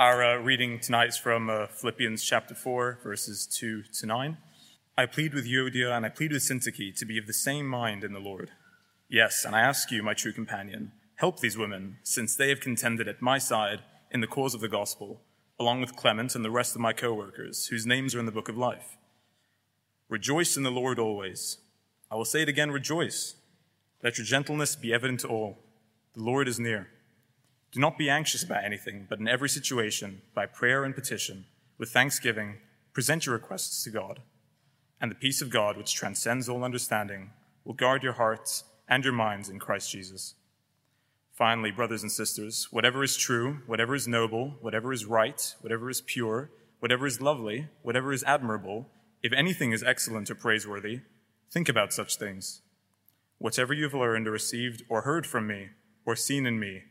Our 0.00 0.24
uh, 0.24 0.36
reading 0.36 0.78
tonight 0.78 1.08
is 1.08 1.18
from 1.18 1.50
uh, 1.50 1.66
Philippians 1.66 2.24
chapter 2.24 2.54
4, 2.54 3.00
verses 3.02 3.46
2 3.46 3.82
to 3.82 4.06
9. 4.06 4.38
I 4.96 5.04
plead 5.04 5.34
with 5.34 5.44
Euodia 5.44 5.94
and 5.94 6.06
I 6.06 6.08
plead 6.08 6.32
with 6.32 6.40
Syntyche 6.40 6.96
to 6.96 7.04
be 7.04 7.18
of 7.18 7.26
the 7.26 7.34
same 7.34 7.66
mind 7.66 8.02
in 8.02 8.14
the 8.14 8.18
Lord. 8.18 8.50
Yes, 9.10 9.44
and 9.44 9.54
I 9.54 9.60
ask 9.60 9.90
you, 9.90 10.02
my 10.02 10.14
true 10.14 10.32
companion, 10.32 10.92
help 11.16 11.40
these 11.40 11.58
women, 11.58 11.98
since 12.02 12.34
they 12.34 12.48
have 12.48 12.60
contended 12.60 13.08
at 13.08 13.20
my 13.20 13.36
side 13.36 13.80
in 14.10 14.22
the 14.22 14.26
cause 14.26 14.54
of 14.54 14.62
the 14.62 14.70
gospel, 14.70 15.20
along 15.58 15.82
with 15.82 15.96
Clement 15.96 16.34
and 16.34 16.46
the 16.46 16.50
rest 16.50 16.74
of 16.74 16.80
my 16.80 16.94
co 16.94 17.12
workers, 17.12 17.66
whose 17.66 17.84
names 17.84 18.14
are 18.14 18.20
in 18.20 18.24
the 18.24 18.32
book 18.32 18.48
of 18.48 18.56
life. 18.56 18.96
Rejoice 20.08 20.56
in 20.56 20.62
the 20.62 20.70
Lord 20.70 20.98
always. 20.98 21.58
I 22.10 22.14
will 22.14 22.24
say 22.24 22.40
it 22.40 22.48
again, 22.48 22.70
rejoice. 22.70 23.34
Let 24.02 24.16
your 24.16 24.24
gentleness 24.24 24.76
be 24.76 24.94
evident 24.94 25.20
to 25.20 25.28
all. 25.28 25.58
The 26.14 26.22
Lord 26.22 26.48
is 26.48 26.58
near. 26.58 26.88
Do 27.72 27.80
not 27.80 27.98
be 27.98 28.10
anxious 28.10 28.42
about 28.42 28.64
anything, 28.64 29.06
but 29.08 29.20
in 29.20 29.28
every 29.28 29.48
situation, 29.48 30.22
by 30.34 30.46
prayer 30.46 30.84
and 30.84 30.94
petition, 30.94 31.44
with 31.78 31.90
thanksgiving, 31.90 32.56
present 32.92 33.26
your 33.26 33.34
requests 33.34 33.84
to 33.84 33.90
God. 33.90 34.20
And 35.00 35.10
the 35.10 35.16
peace 35.16 35.40
of 35.40 35.50
God, 35.50 35.76
which 35.76 35.94
transcends 35.94 36.48
all 36.48 36.64
understanding, 36.64 37.30
will 37.64 37.74
guard 37.74 38.02
your 38.02 38.14
hearts 38.14 38.64
and 38.88 39.04
your 39.04 39.12
minds 39.12 39.48
in 39.48 39.60
Christ 39.60 39.90
Jesus. 39.90 40.34
Finally, 41.32 41.70
brothers 41.70 42.02
and 42.02 42.12
sisters, 42.12 42.68
whatever 42.70 43.02
is 43.02 43.16
true, 43.16 43.60
whatever 43.66 43.94
is 43.94 44.08
noble, 44.08 44.56
whatever 44.60 44.92
is 44.92 45.06
right, 45.06 45.54
whatever 45.60 45.88
is 45.88 46.02
pure, 46.02 46.50
whatever 46.80 47.06
is 47.06 47.20
lovely, 47.20 47.68
whatever 47.82 48.12
is 48.12 48.24
admirable, 48.24 48.88
if 49.22 49.32
anything 49.32 49.72
is 49.72 49.82
excellent 49.82 50.30
or 50.30 50.34
praiseworthy, 50.34 51.00
think 51.50 51.68
about 51.68 51.92
such 51.92 52.16
things. 52.16 52.62
Whatever 53.38 53.72
you 53.72 53.84
have 53.84 53.94
learned 53.94 54.26
or 54.26 54.32
received 54.32 54.82
or 54.88 55.02
heard 55.02 55.26
from 55.26 55.46
me 55.46 55.68
or 56.04 56.16
seen 56.16 56.46
in 56.46 56.58
me, 56.58 56.82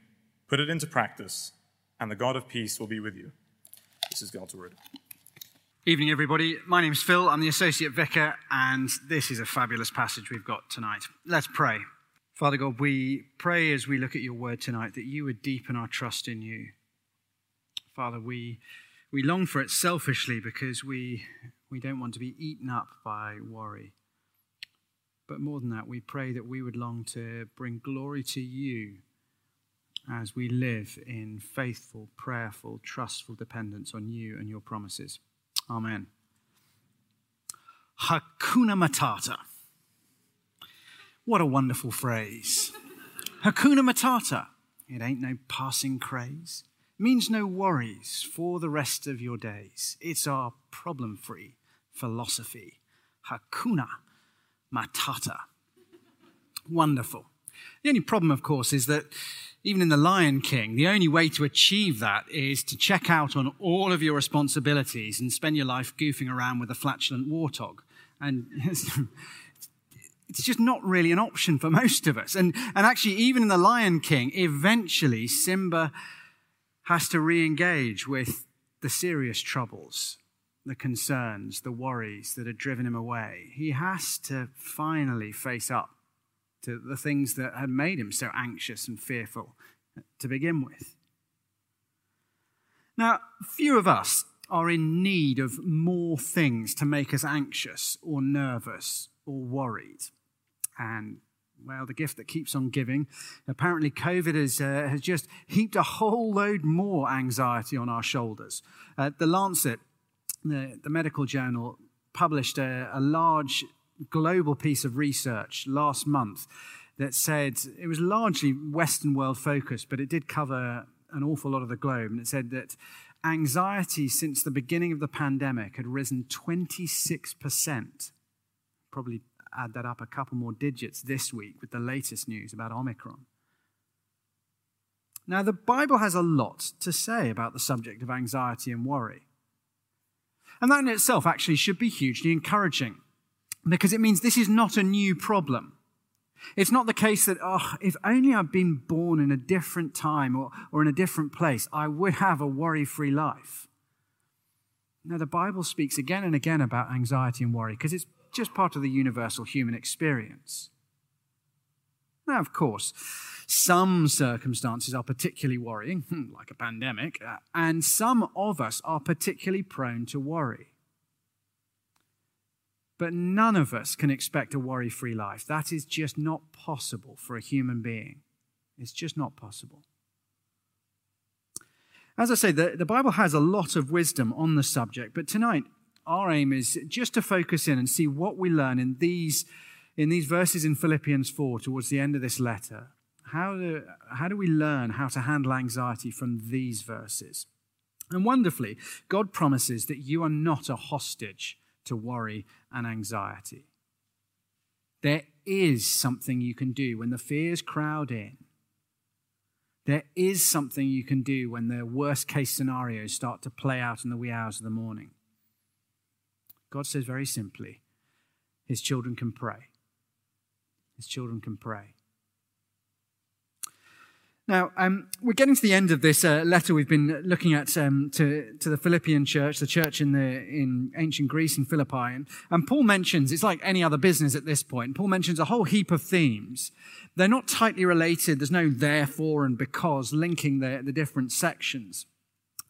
Put 0.50 0.60
it 0.60 0.68
into 0.68 0.88
practice, 0.88 1.52
and 2.00 2.10
the 2.10 2.16
God 2.16 2.36
of 2.36 2.48
peace 2.48 2.80
will 2.80 2.88
be 2.88 3.00
with 3.00 3.16
you. 3.16 3.32
This 4.10 4.24
is 4.24 4.32
God's 4.32 4.56
word. 4.56 4.74
Evening, 5.86 6.10
everybody. 6.10 6.58
My 6.66 6.82
name's 6.82 7.04
Phil. 7.04 7.30
I'm 7.30 7.40
the 7.40 7.48
Associate 7.48 7.92
Vicar, 7.92 8.34
and 8.50 8.90
this 9.08 9.30
is 9.30 9.40
a 9.40 9.46
fabulous 9.46 9.92
passage 9.92 10.32
we've 10.32 10.44
got 10.44 10.68
tonight. 10.72 11.04
Let's 11.24 11.46
pray. 11.46 11.78
Father 12.34 12.58
God, 12.58 12.80
we 12.80 13.26
pray 13.38 13.72
as 13.74 13.88
we 13.88 14.00
look 14.00 14.16
at 14.16 14.24
your 14.24 14.34
word 14.34 14.60
tonight 14.60 14.96
that 14.96 15.06
you 15.06 15.24
would 15.24 15.44
deepen 15.44 15.76
our 15.76 15.88
trust 15.88 16.28
in 16.28 16.42
you. 16.42 16.70
Father, 17.96 18.20
we, 18.20 18.58
we 19.12 19.22
long 19.22 19.46
for 19.46 19.62
it 19.62 19.70
selfishly 19.70 20.40
because 20.40 20.84
we, 20.84 21.26
we 21.70 21.80
don't 21.80 22.00
want 22.00 22.16
to 22.16 22.20
be 22.20 22.34
eaten 22.40 22.72
up 22.72 22.88
by 23.06 23.36
worry. 23.48 23.94
But 25.28 25.42
more 25.42 25.60
than 25.60 25.70
that, 25.70 25.88
we 25.88 26.00
pray 26.00 26.34
that 26.34 26.48
we 26.48 26.64
would 26.64 26.76
long 26.76 27.04
to 27.10 27.50
bring 27.56 27.80
glory 27.84 28.24
to 28.24 28.42
you 28.42 28.96
as 30.12 30.36
we 30.36 30.50
live 30.50 30.98
in 31.06 31.40
faithful, 31.40 32.10
prayerful, 32.18 32.80
trustful 32.84 33.36
dependence 33.36 33.94
on 33.94 34.10
you 34.10 34.38
and 34.38 34.50
your 34.50 34.60
promises. 34.60 35.20
Amen. 35.70 36.08
Hakuna 38.04 38.76
Matata. 38.76 39.38
What 41.26 41.42
a 41.42 41.46
wonderful 41.46 41.92
phrase. 41.92 42.72
Hakuna 43.44 43.88
Matata. 43.88 44.48
It 44.88 45.02
ain't 45.02 45.22
no 45.22 45.38
passing 45.48 46.00
craze. 46.00 46.64
It 47.00 47.04
means 47.04 47.30
no 47.30 47.46
worries 47.46 48.28
for 48.34 48.60
the 48.60 48.70
rest 48.70 49.06
of 49.06 49.22
your 49.22 49.38
days. 49.38 49.98
It's 50.02 50.26
our 50.26 50.54
problem 50.72 51.18
free 51.18 51.58
philosophy. 51.92 52.80
Hakuna 53.30 53.88
Matata. 54.74 55.38
Wonderful. 56.70 57.26
The 57.84 57.90
only 57.90 58.02
problem, 58.02 58.32
of 58.32 58.42
course, 58.42 58.74
is 58.74 58.86
that 58.88 59.06
even 59.64 59.82
in 59.82 59.90
The 59.90 59.98
Lion 59.98 60.42
King, 60.42 60.76
the 60.76 60.88
only 60.88 61.08
way 61.08 61.28
to 61.30 61.44
achieve 61.44 62.00
that 62.00 62.30
is 62.32 62.64
to 62.64 62.78
check 62.78 63.10
out 63.10 63.36
on 63.36 63.54
all 63.60 63.92
of 63.92 64.02
your 64.02 64.16
responsibilities 64.16 65.20
and 65.20 65.32
spend 65.32 65.58
your 65.58 65.66
life 65.66 65.96
goofing 65.98 66.30
around 66.30 66.60
with 66.60 66.72
a 66.72 66.76
flatulent 66.76 67.28
warthog. 67.28 67.80
And 68.22 68.48
it's 70.30 70.44
just 70.44 70.60
not 70.60 70.84
really 70.84 71.12
an 71.12 71.20
option 71.20 71.60
for 71.60 71.70
most 71.70 72.08
of 72.08 72.18
us. 72.18 72.36
And, 72.36 72.56
and 72.76 72.86
actually, 72.86 73.16
even 73.16 73.44
in 73.44 73.50
The 73.50 73.58
Lion 73.58 74.00
King, 74.00 74.32
eventually 74.34 75.28
Simba 75.28 75.92
has 76.84 77.10
to 77.10 77.20
re 77.20 77.46
engage 77.46 78.08
with 78.08 78.46
the 78.82 78.90
serious 78.90 79.42
troubles, 79.42 80.18
the 80.66 80.76
concerns, 80.76 81.62
the 81.62 81.72
worries 81.72 82.34
that 82.36 82.48
had 82.48 82.58
driven 82.58 82.86
him 82.86 82.96
away. 82.96 83.50
He 83.54 83.72
has 83.72 84.18
to 84.20 84.48
finally 84.56 85.34
face 85.34 85.70
up 85.70 85.90
to 86.64 86.80
the 86.80 86.98
things 86.98 87.36
that 87.36 87.56
had 87.56 87.70
made 87.70 88.00
him 88.00 88.12
so 88.12 88.30
anxious 88.36 88.88
and 88.88 89.00
fearful 89.00 89.56
to 90.20 90.28
begin 90.28 90.64
with. 90.64 90.96
Now, 92.98 93.20
few 93.44 93.78
of 93.78 93.88
us 93.88 94.26
are 94.50 94.70
in 94.70 95.02
need 95.02 95.40
of 95.40 95.64
more 95.64 96.18
things 96.18 96.74
to 96.76 96.86
make 96.86 97.14
us 97.14 97.24
anxious 97.24 97.98
or 98.02 98.22
nervous 98.22 99.10
or 99.26 99.42
worried. 99.42 100.02
And 100.78 101.18
well, 101.66 101.86
the 101.86 101.94
gift 101.94 102.18
that 102.18 102.28
keeps 102.28 102.56
on 102.56 102.70
giving. 102.70 103.08
Apparently, 103.48 103.92
COVID 103.92 104.36
has, 104.36 104.62
uh, 104.62 104.88
has 104.90 105.02
just 105.02 105.28
heaped 105.48 105.76
a 105.76 105.84
whole 105.84 106.34
load 106.34 106.64
more 106.64 107.10
anxiety 107.10 107.78
on 107.78 107.90
our 107.90 108.04
shoulders. 108.04 108.62
Uh, 108.98 109.12
the 109.18 109.28
Lancet, 109.28 109.80
the, 110.44 110.80
the 110.84 110.90
medical 110.90 111.26
journal, 111.26 111.78
published 112.14 112.58
a, 112.58 112.90
a 112.94 113.00
large 113.00 113.66
global 114.10 114.56
piece 114.56 114.86
of 114.86 114.98
research 114.98 115.66
last 115.68 116.08
month 116.08 116.48
that 116.98 117.14
said 117.14 117.56
it 117.80 117.88
was 117.88 118.00
largely 118.00 118.52
Western 118.52 119.14
world 119.14 119.38
focused, 119.38 119.90
but 119.90 120.00
it 120.00 120.10
did 120.10 120.28
cover 120.28 120.86
an 121.12 121.24
awful 121.24 121.52
lot 121.52 121.62
of 121.62 121.70
the 121.70 121.76
globe. 121.76 122.12
And 122.12 122.20
it 122.20 122.28
said 122.28 122.52
that 122.52 122.76
anxiety 123.26 124.08
since 124.08 124.44
the 124.44 124.52
beginning 124.52 124.92
of 124.92 125.00
the 125.00 125.08
pandemic 125.08 125.78
had 125.78 125.88
risen 125.88 126.26
26%. 126.30 128.12
Probably 128.92 129.22
add 129.58 129.74
that 129.74 129.86
up 129.86 130.02
a 130.02 130.06
couple 130.06 130.38
more 130.38 130.54
digits 130.54 131.02
this 131.02 131.34
week 131.34 131.56
with 131.62 131.72
the 131.72 131.80
latest 131.80 132.28
news 132.28 132.54
about 132.54 132.72
Omicron. 132.72 133.26
Now, 135.26 135.44
the 135.44 135.54
Bible 135.54 136.00
has 136.00 136.16
a 136.16 136.22
lot 136.22 136.72
to 136.80 136.92
say 136.92 137.30
about 137.30 137.54
the 137.54 137.60
subject 137.60 138.02
of 138.02 138.10
anxiety 138.10 138.72
and 138.72 138.86
worry. 138.86 139.28
And 140.62 140.72
that 140.72 140.80
in 140.80 140.88
itself 140.88 141.26
actually 141.26 141.56
should 141.56 141.78
be 141.78 141.90
hugely 141.90 142.32
encouraging 142.32 142.98
because 143.68 143.94
it 143.94 144.02
means 144.02 144.22
this 144.22 144.38
is 144.38 144.50
not 144.50 144.78
a 144.78 144.84
new 144.84 145.16
problem. 145.16 145.74
It's 146.56 146.72
not 146.72 146.86
the 146.86 146.94
case 146.94 147.26
that, 147.26 147.38
oh, 147.44 147.76
if 147.82 147.96
only 148.04 148.34
I'd 148.34 148.52
been 148.52 148.76
born 148.76 149.20
in 149.20 149.32
a 149.32 149.38
different 149.38 149.94
time 149.94 150.36
or, 150.36 150.52
or 150.72 150.82
in 150.82 150.88
a 150.88 150.94
different 150.94 151.34
place, 151.34 151.68
I 151.74 151.88
would 151.88 152.16
have 152.16 152.40
a 152.40 152.48
worry 152.48 152.86
free 152.86 153.12
life. 153.12 153.68
Now, 155.04 155.18
the 155.18 155.26
Bible 155.26 155.64
speaks 155.64 155.98
again 155.98 156.24
and 156.24 156.36
again 156.36 156.62
about 156.62 156.92
anxiety 156.92 157.44
and 157.44 157.54
worry 157.54 157.74
because 157.74 157.94
it's 157.94 158.06
just 158.34 158.54
part 158.54 158.76
of 158.76 158.82
the 158.82 158.90
universal 158.90 159.44
human 159.44 159.74
experience. 159.74 160.70
Now, 162.28 162.40
of 162.40 162.54
course, 162.54 162.94
some 163.48 164.08
circumstances 164.08 164.94
are 164.94 165.04
particularly 165.04 165.58
worrying, 165.58 166.04
like 166.38 166.52
a 166.52 166.56
pandemic, 166.56 167.20
uh, 167.26 167.38
and 167.56 167.84
some 167.84 168.30
of 168.36 168.62
us 168.62 168.82
are 168.86 169.00
particularly 169.00 169.64
prone 169.64 170.06
to 170.08 170.20
worry. 170.20 170.69
But 173.00 173.14
none 173.14 173.56
of 173.56 173.74
us 173.74 173.96
can 173.96 174.12
expect 174.12 174.54
a 174.54 174.60
worry 174.60 174.90
free 174.90 175.16
life. 175.16 175.46
That 175.46 175.72
is 175.72 175.86
just 175.86 176.18
not 176.18 176.52
possible 176.52 177.16
for 177.18 177.38
a 177.38 177.42
human 177.42 177.82
being. 177.82 178.20
It's 178.78 178.92
just 178.92 179.18
not 179.18 179.36
possible. 179.36 179.84
As 182.18 182.30
I 182.30 182.36
say, 182.36 182.52
the, 182.52 182.76
the 182.78 182.86
Bible 182.86 183.12
has 183.12 183.34
a 183.34 183.40
lot 183.40 183.78
of 183.78 183.90
wisdom 183.90 184.34
on 184.34 184.56
the 184.56 184.64
subject, 184.64 185.16
but 185.16 185.28
tonight 185.28 185.64
our 186.06 186.30
aim 186.30 186.52
is 186.52 186.78
just 186.90 187.14
to 187.14 187.22
focus 187.22 187.70
in 187.70 187.80
and 187.80 187.90
see 187.90 188.06
what 188.06 188.38
we 188.38 188.50
learn 188.50 188.80
in 188.80 188.98
these, 189.00 189.46
in 189.96 190.10
these 190.10 190.26
verses 190.26 190.66
in 190.66 190.76
Philippians 190.76 191.30
4 191.30 191.62
towards 191.62 191.88
the 191.88 192.00
end 192.00 192.16
of 192.18 192.22
this 192.22 192.40
letter. 192.40 192.90
How 193.32 193.56
do, 193.56 193.84
how 194.12 194.28
do 194.28 194.36
we 194.36 194.48
learn 194.48 194.92
how 194.92 195.08
to 195.10 195.22
handle 195.22 195.54
anxiety 195.54 196.12
from 196.12 196.42
these 196.50 196.82
verses? 196.82 197.46
And 198.12 198.26
wonderfully, 198.26 198.76
God 199.08 199.32
promises 199.32 199.86
that 199.86 200.00
you 200.00 200.22
are 200.24 200.30
not 200.30 200.68
a 200.68 200.76
hostage 200.76 201.58
to 201.90 201.96
worry 201.96 202.46
and 202.72 202.88
anxiety. 202.88 203.66
There 205.02 205.24
is 205.46 205.86
something 205.86 206.42
you 206.42 206.56
can 206.56 206.72
do 206.72 206.98
when 206.98 207.10
the 207.10 207.18
fears 207.18 207.62
crowd 207.62 208.12
in. 208.12 208.38
There 209.86 210.04
is 210.16 210.50
something 210.50 210.88
you 210.88 211.04
can 211.04 211.24
do 211.24 211.50
when 211.50 211.68
the 211.68 211.86
worst 211.86 212.28
case 212.28 212.52
scenarios 212.52 213.14
start 213.14 213.42
to 213.44 213.50
play 213.50 213.80
out 213.80 214.04
in 214.04 214.10
the 214.10 214.18
wee 214.18 214.32
hours 214.32 214.58
of 214.58 214.64
the 214.64 214.70
morning. 214.70 215.12
God 216.70 216.86
says 216.86 217.06
very 217.06 217.26
simply, 217.26 217.82
His 218.66 218.82
children 218.82 219.16
can 219.16 219.32
pray. 219.32 219.70
His 220.96 221.08
children 221.08 221.42
can 221.42 221.58
pray. 221.58 221.96
Now, 224.50 224.72
um, 224.78 225.10
we're 225.22 225.34
getting 225.34 225.56
to 225.56 225.62
the 225.62 225.76
end 225.76 225.92
of 225.92 226.02
this 226.02 226.26
uh, 226.26 226.42
letter 226.44 226.74
we've 226.74 226.90
been 226.90 227.22
looking 227.24 227.54
at 227.54 227.78
um, 227.78 228.10
to, 228.16 228.52
to 228.60 228.70
the 228.70 228.78
Philippian 228.78 229.24
church, 229.24 229.60
the 229.60 229.68
church 229.68 230.02
in, 230.02 230.12
the, 230.14 230.20
in 230.20 230.92
ancient 230.98 231.28
Greece 231.28 231.56
in 231.56 231.66
Philippi. 231.66 231.96
And, 231.96 232.28
and 232.50 232.66
Paul 232.66 232.82
mentions, 232.82 233.32
it's 233.32 233.44
like 233.44 233.60
any 233.62 233.84
other 233.84 233.96
business 233.96 234.34
at 234.34 234.46
this 234.46 234.64
point, 234.64 234.96
Paul 234.96 235.08
mentions 235.08 235.38
a 235.40 235.46
whole 235.46 235.66
heap 235.66 235.92
of 235.92 236.02
themes. 236.02 236.72
They're 237.16 237.28
not 237.28 237.48
tightly 237.48 237.86
related. 237.86 238.40
There's 238.40 238.50
no 238.50 238.72
therefore 238.72 239.46
and 239.46 239.56
because 239.56 240.14
linking 240.14 240.62
the, 240.62 240.82
the 240.84 240.92
different 240.92 241.32
sections. 241.32 242.08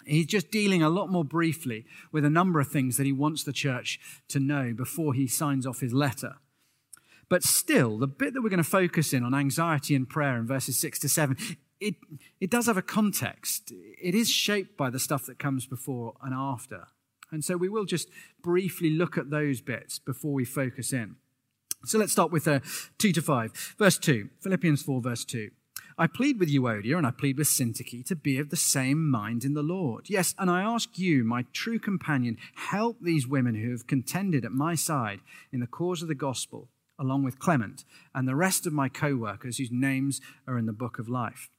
He's 0.06 0.26
just 0.26 0.52
dealing 0.52 0.84
a 0.84 0.90
lot 0.90 1.10
more 1.10 1.24
briefly 1.24 1.86
with 2.12 2.26
a 2.26 2.30
number 2.30 2.60
of 2.60 2.68
things 2.68 2.98
that 2.98 3.06
he 3.06 3.14
wants 3.14 3.46
the 3.46 3.54
church 3.54 4.02
to 4.28 4.42
know 4.42 4.74
before 4.74 5.14
he 5.14 5.28
signs 5.28 5.66
off 5.66 5.80
his 5.80 5.94
letter. 5.94 6.36
But 7.30 7.44
still, 7.44 7.98
the 7.98 8.08
bit 8.08 8.34
that 8.34 8.42
we're 8.42 8.50
going 8.50 8.58
to 8.58 8.70
focus 8.70 9.14
in 9.14 9.24
on 9.24 9.34
anxiety 9.34 9.96
and 9.96 10.10
prayer 10.10 10.36
in 10.36 10.46
verses 10.46 10.78
6 10.78 11.00
to 11.00 11.08
7, 11.08 11.38
it, 11.80 11.96
it 12.40 12.50
does 12.50 12.66
have 12.66 12.78
a 12.78 12.82
context. 12.82 13.72
It 13.72 14.16
is 14.16 14.30
shaped 14.30 14.78
by 14.78 14.90
the 14.90 15.00
stuff 15.00 15.26
that 15.26 15.40
comes 15.40 15.66
before 15.66 16.16
and 16.22 16.34
after. 16.34 16.88
And 17.32 17.44
so 17.44 17.58
we 17.58 17.70
will 17.70 17.86
just 17.86 18.10
briefly 18.42 18.90
look 18.90 19.18
at 19.18 19.30
those 19.30 19.62
bits 19.62 20.00
before 20.00 20.34
we 20.34 20.46
focus 20.46 20.92
in. 20.94 21.16
So 21.86 21.98
let's 21.98 22.12
start 22.12 22.32
with 22.32 22.48
uh, 22.48 22.60
2 22.98 23.14
to 23.14 23.22
5. 23.22 23.76
Verse 23.78 23.98
2, 23.98 24.30
Philippians 24.42 24.82
4, 24.82 25.02
verse 25.02 25.24
2. 25.26 25.50
I 25.98 26.08
plead 26.08 26.40
with 26.40 26.50
Euodia 26.50 26.98
and 26.98 27.06
I 27.06 27.12
plead 27.12 27.38
with 27.38 27.48
Syntyche 27.48 28.06
to 28.06 28.16
be 28.16 28.40
of 28.40 28.50
the 28.50 28.56
same 28.56 29.10
mind 29.10 29.44
in 29.44 29.54
the 29.54 29.62
Lord. 29.62 30.10
Yes, 30.10 30.34
and 30.38 30.50
I 30.50 30.62
ask 30.62 30.98
you, 30.98 31.24
my 31.24 31.46
true 31.52 31.78
companion, 31.78 32.38
help 32.56 32.98
these 33.02 33.28
women 33.28 33.56
who 33.56 33.72
have 33.72 33.88
contended 33.88 34.46
at 34.46 34.52
my 34.52 34.76
side 34.76 35.20
in 35.52 35.60
the 35.60 35.68
cause 35.68 36.02
of 36.02 36.08
the 36.08 36.16
gospel, 36.16 36.70
along 36.98 37.24
with 37.24 37.40
Clement 37.40 37.84
and 38.16 38.28
the 38.28 38.36
rest 38.36 38.66
of 38.66 38.74
my 38.74 38.88
co 38.88 39.16
workers 39.16 39.58
whose 39.58 39.72
names 39.72 40.22
are 40.48 40.58
in 40.58 40.68
the 40.68 40.74
book 40.74 41.00
of 41.00 41.10
life. 41.10 41.50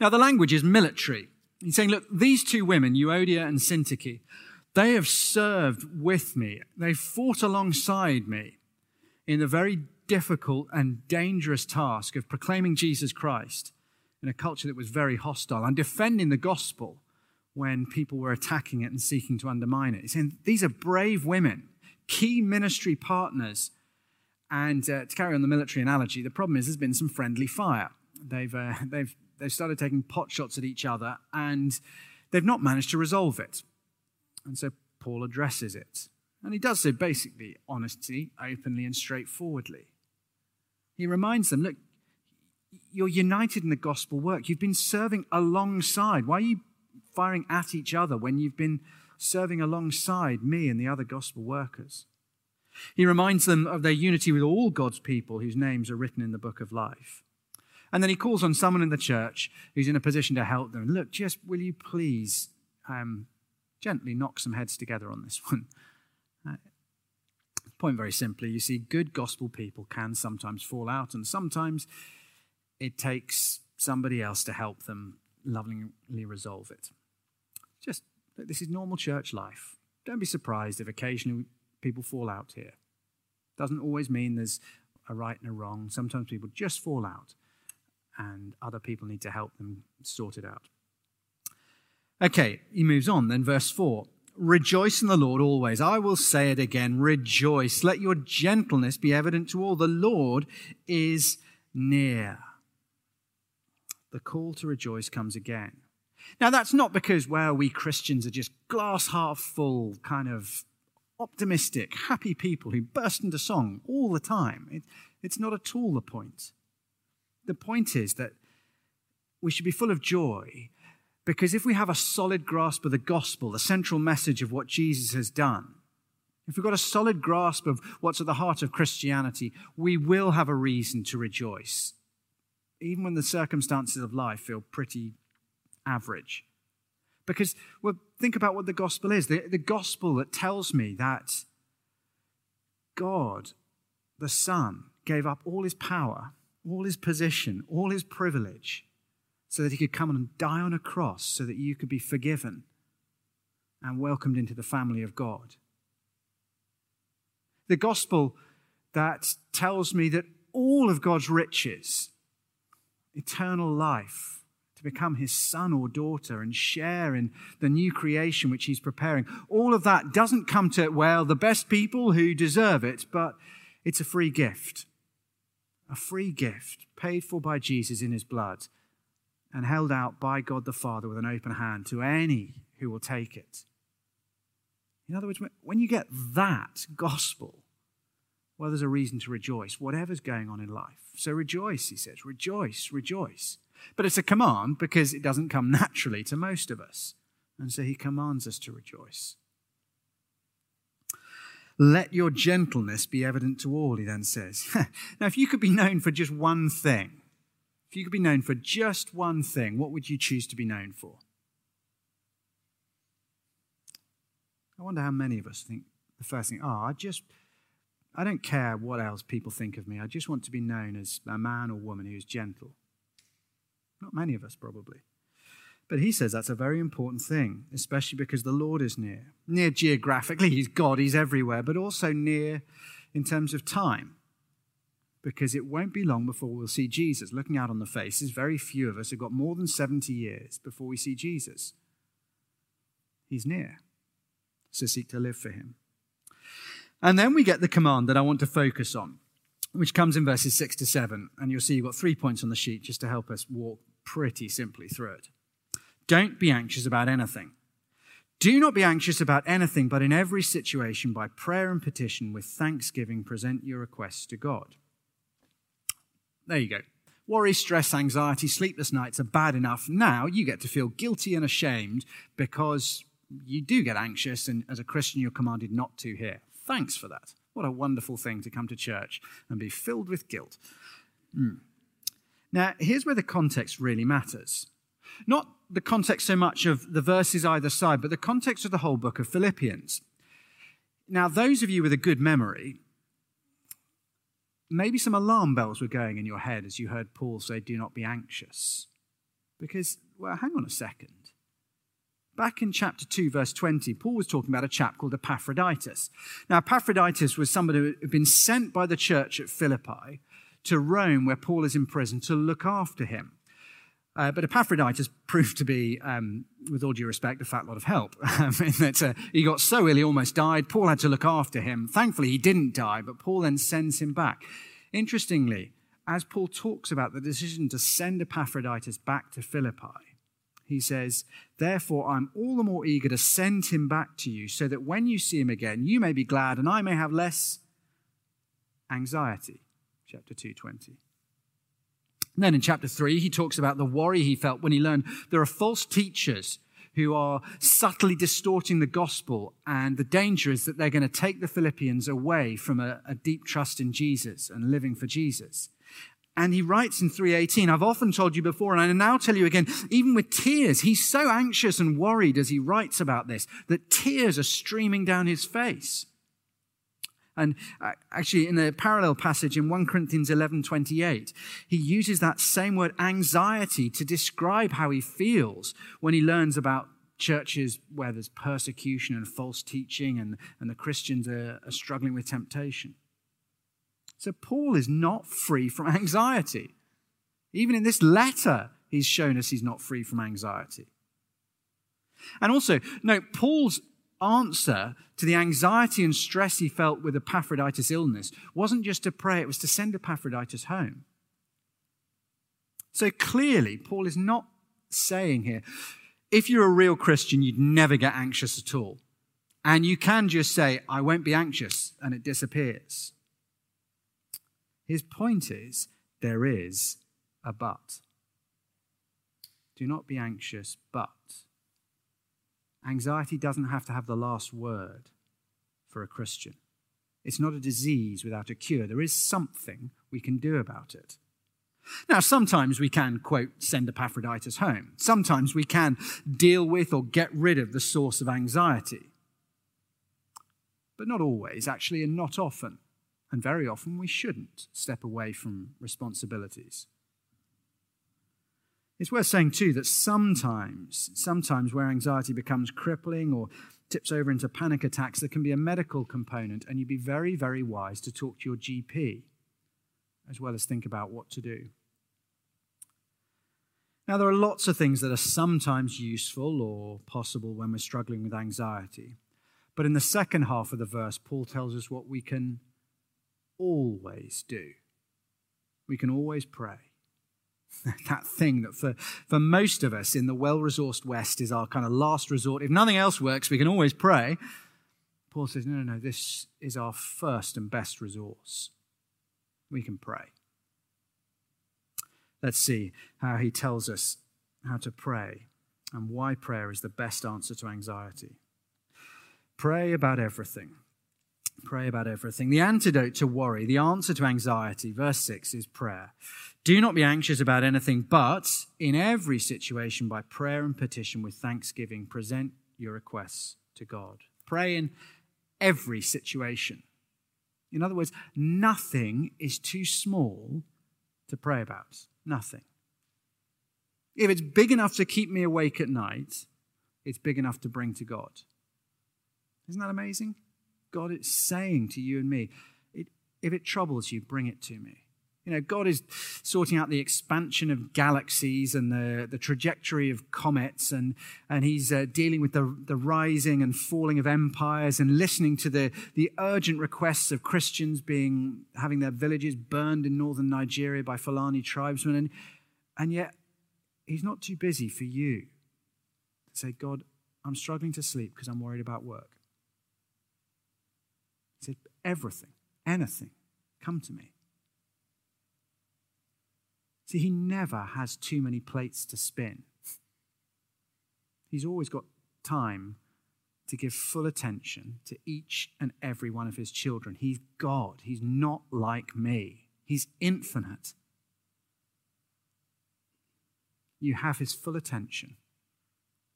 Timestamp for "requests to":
263.78-264.36, 512.92-513.84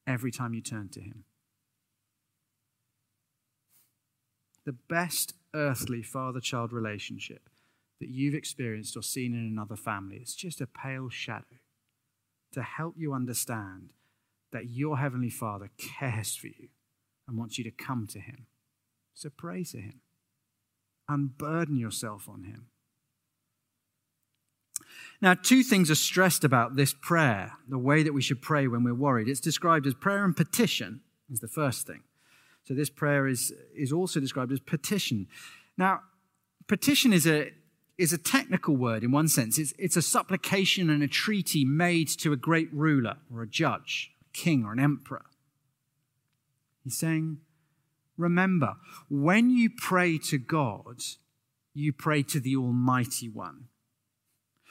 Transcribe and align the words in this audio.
every 0.06 0.32
time 0.32 0.52
you 0.52 0.60
turn 0.60 0.88
to 0.90 1.00
him. 1.00 1.24
The 4.64 4.72
best 4.72 5.34
earthly 5.54 6.02
father 6.02 6.40
child 6.40 6.72
relationship 6.72 7.48
that 8.00 8.08
you've 8.08 8.34
experienced 8.34 8.96
or 8.96 9.02
seen 9.02 9.34
in 9.34 9.40
another 9.40 9.76
family 9.76 10.16
is 10.16 10.34
just 10.34 10.60
a 10.60 10.66
pale 10.66 11.08
shadow 11.08 11.58
to 12.52 12.62
help 12.62 12.94
you 12.96 13.12
understand 13.12 13.90
that 14.52 14.70
your 14.70 14.98
Heavenly 14.98 15.30
Father 15.30 15.70
cares 15.78 16.36
for 16.36 16.48
you 16.48 16.68
and 17.26 17.38
wants 17.38 17.58
you 17.58 17.64
to 17.64 17.70
come 17.70 18.06
to 18.08 18.20
Him. 18.20 18.46
So 19.14 19.30
pray 19.30 19.64
to 19.64 19.78
Him. 19.78 20.00
Unburden 21.08 21.76
yourself 21.76 22.28
on 22.28 22.44
Him. 22.44 22.66
Now, 25.20 25.34
two 25.34 25.62
things 25.62 25.90
are 25.90 25.96
stressed 25.96 26.44
about 26.44 26.74
this 26.76 26.92
prayer, 26.92 27.52
the 27.68 27.78
way 27.78 28.02
that 28.02 28.12
we 28.12 28.22
should 28.22 28.42
pray 28.42 28.66
when 28.66 28.82
we're 28.82 28.94
worried. 28.94 29.28
It's 29.28 29.40
described 29.40 29.86
as 29.86 29.94
prayer 29.94 30.24
and 30.24 30.36
petition, 30.36 31.00
is 31.30 31.40
the 31.40 31.48
first 31.48 31.86
thing. 31.86 32.02
So, 32.64 32.74
this 32.74 32.90
prayer 32.90 33.26
is, 33.26 33.52
is 33.74 33.92
also 33.92 34.20
described 34.20 34.52
as 34.52 34.60
petition. 34.60 35.26
Now, 35.76 36.00
petition 36.68 37.12
is 37.12 37.26
a, 37.26 37.50
is 37.98 38.12
a 38.12 38.18
technical 38.18 38.76
word 38.76 39.04
in 39.04 39.10
one 39.10 39.28
sense. 39.28 39.58
It's, 39.58 39.74
it's 39.78 39.96
a 39.96 40.02
supplication 40.02 40.90
and 40.90 41.02
a 41.02 41.08
treaty 41.08 41.64
made 41.64 42.08
to 42.20 42.32
a 42.32 42.36
great 42.36 42.72
ruler 42.72 43.16
or 43.32 43.42
a 43.42 43.48
judge 43.48 44.10
a 44.22 44.32
king 44.32 44.64
or 44.64 44.72
an 44.72 44.80
emperor. 44.80 45.24
He's 46.84 46.98
saying, 46.98 47.38
remember, 48.16 48.74
when 49.08 49.50
you 49.50 49.70
pray 49.70 50.18
to 50.18 50.38
God, 50.38 51.00
you 51.74 51.92
pray 51.92 52.22
to 52.24 52.40
the 52.40 52.56
Almighty 52.56 53.28
One. 53.28 53.68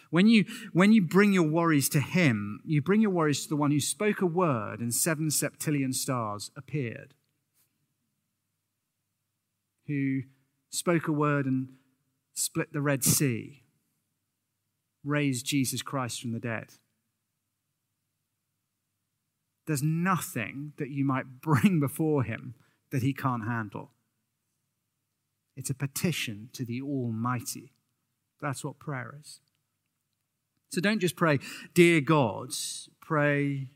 When 0.10 0.28
you, 0.28 0.46
when 0.74 0.92
you 0.92 1.02
bring 1.02 1.32
your 1.32 1.48
worries 1.48 1.88
to 1.90 2.02
Him, 2.02 2.60
you 2.66 2.82
bring 2.82 3.02
your 3.02 3.12
worries 3.12 3.44
to 3.44 3.50
the 3.50 3.56
one 3.56 3.72
who 3.72 3.80
spoke 3.80 4.22
a 4.22 4.26
word 4.26 4.82
and 4.82 4.94
seven 4.94 5.30
septillion 5.30 5.94
stars 5.94 6.52
appeared, 6.58 7.14
who 9.92 10.22
spoke 10.70 11.08
a 11.08 11.12
word 11.12 11.46
and 11.46 11.68
split 12.34 12.72
the 12.72 12.82
Red 12.82 13.04
Sea, 13.04 13.64
raised 15.04 15.46
Jesus 15.46 15.82
Christ 15.82 16.22
from 16.22 16.32
the 16.32 16.40
dead. 16.40 16.68
There's 19.68 19.84
nothing 19.84 20.74
that 20.78 20.90
you 20.90 21.06
might 21.06 21.42
bring 21.42 21.80
before 21.80 22.24
him 22.24 22.56
that 22.92 23.04
he 23.04 23.14
can't 23.14 23.46
handle. 23.46 23.92
It's 25.56 25.70
a 25.70 25.76
petition 25.76 26.50
to 26.54 26.66
the 26.66 26.82
Almighty. 26.82 27.74
That's 28.42 28.64
what 28.64 28.80
prayer 28.80 29.16
is. 29.20 29.40
So 30.72 30.82
don't 30.82 31.00
just 31.00 31.16
pray, 31.16 31.40
Dear 31.74 32.02
God, 32.02 32.52
pray, 33.02 33.68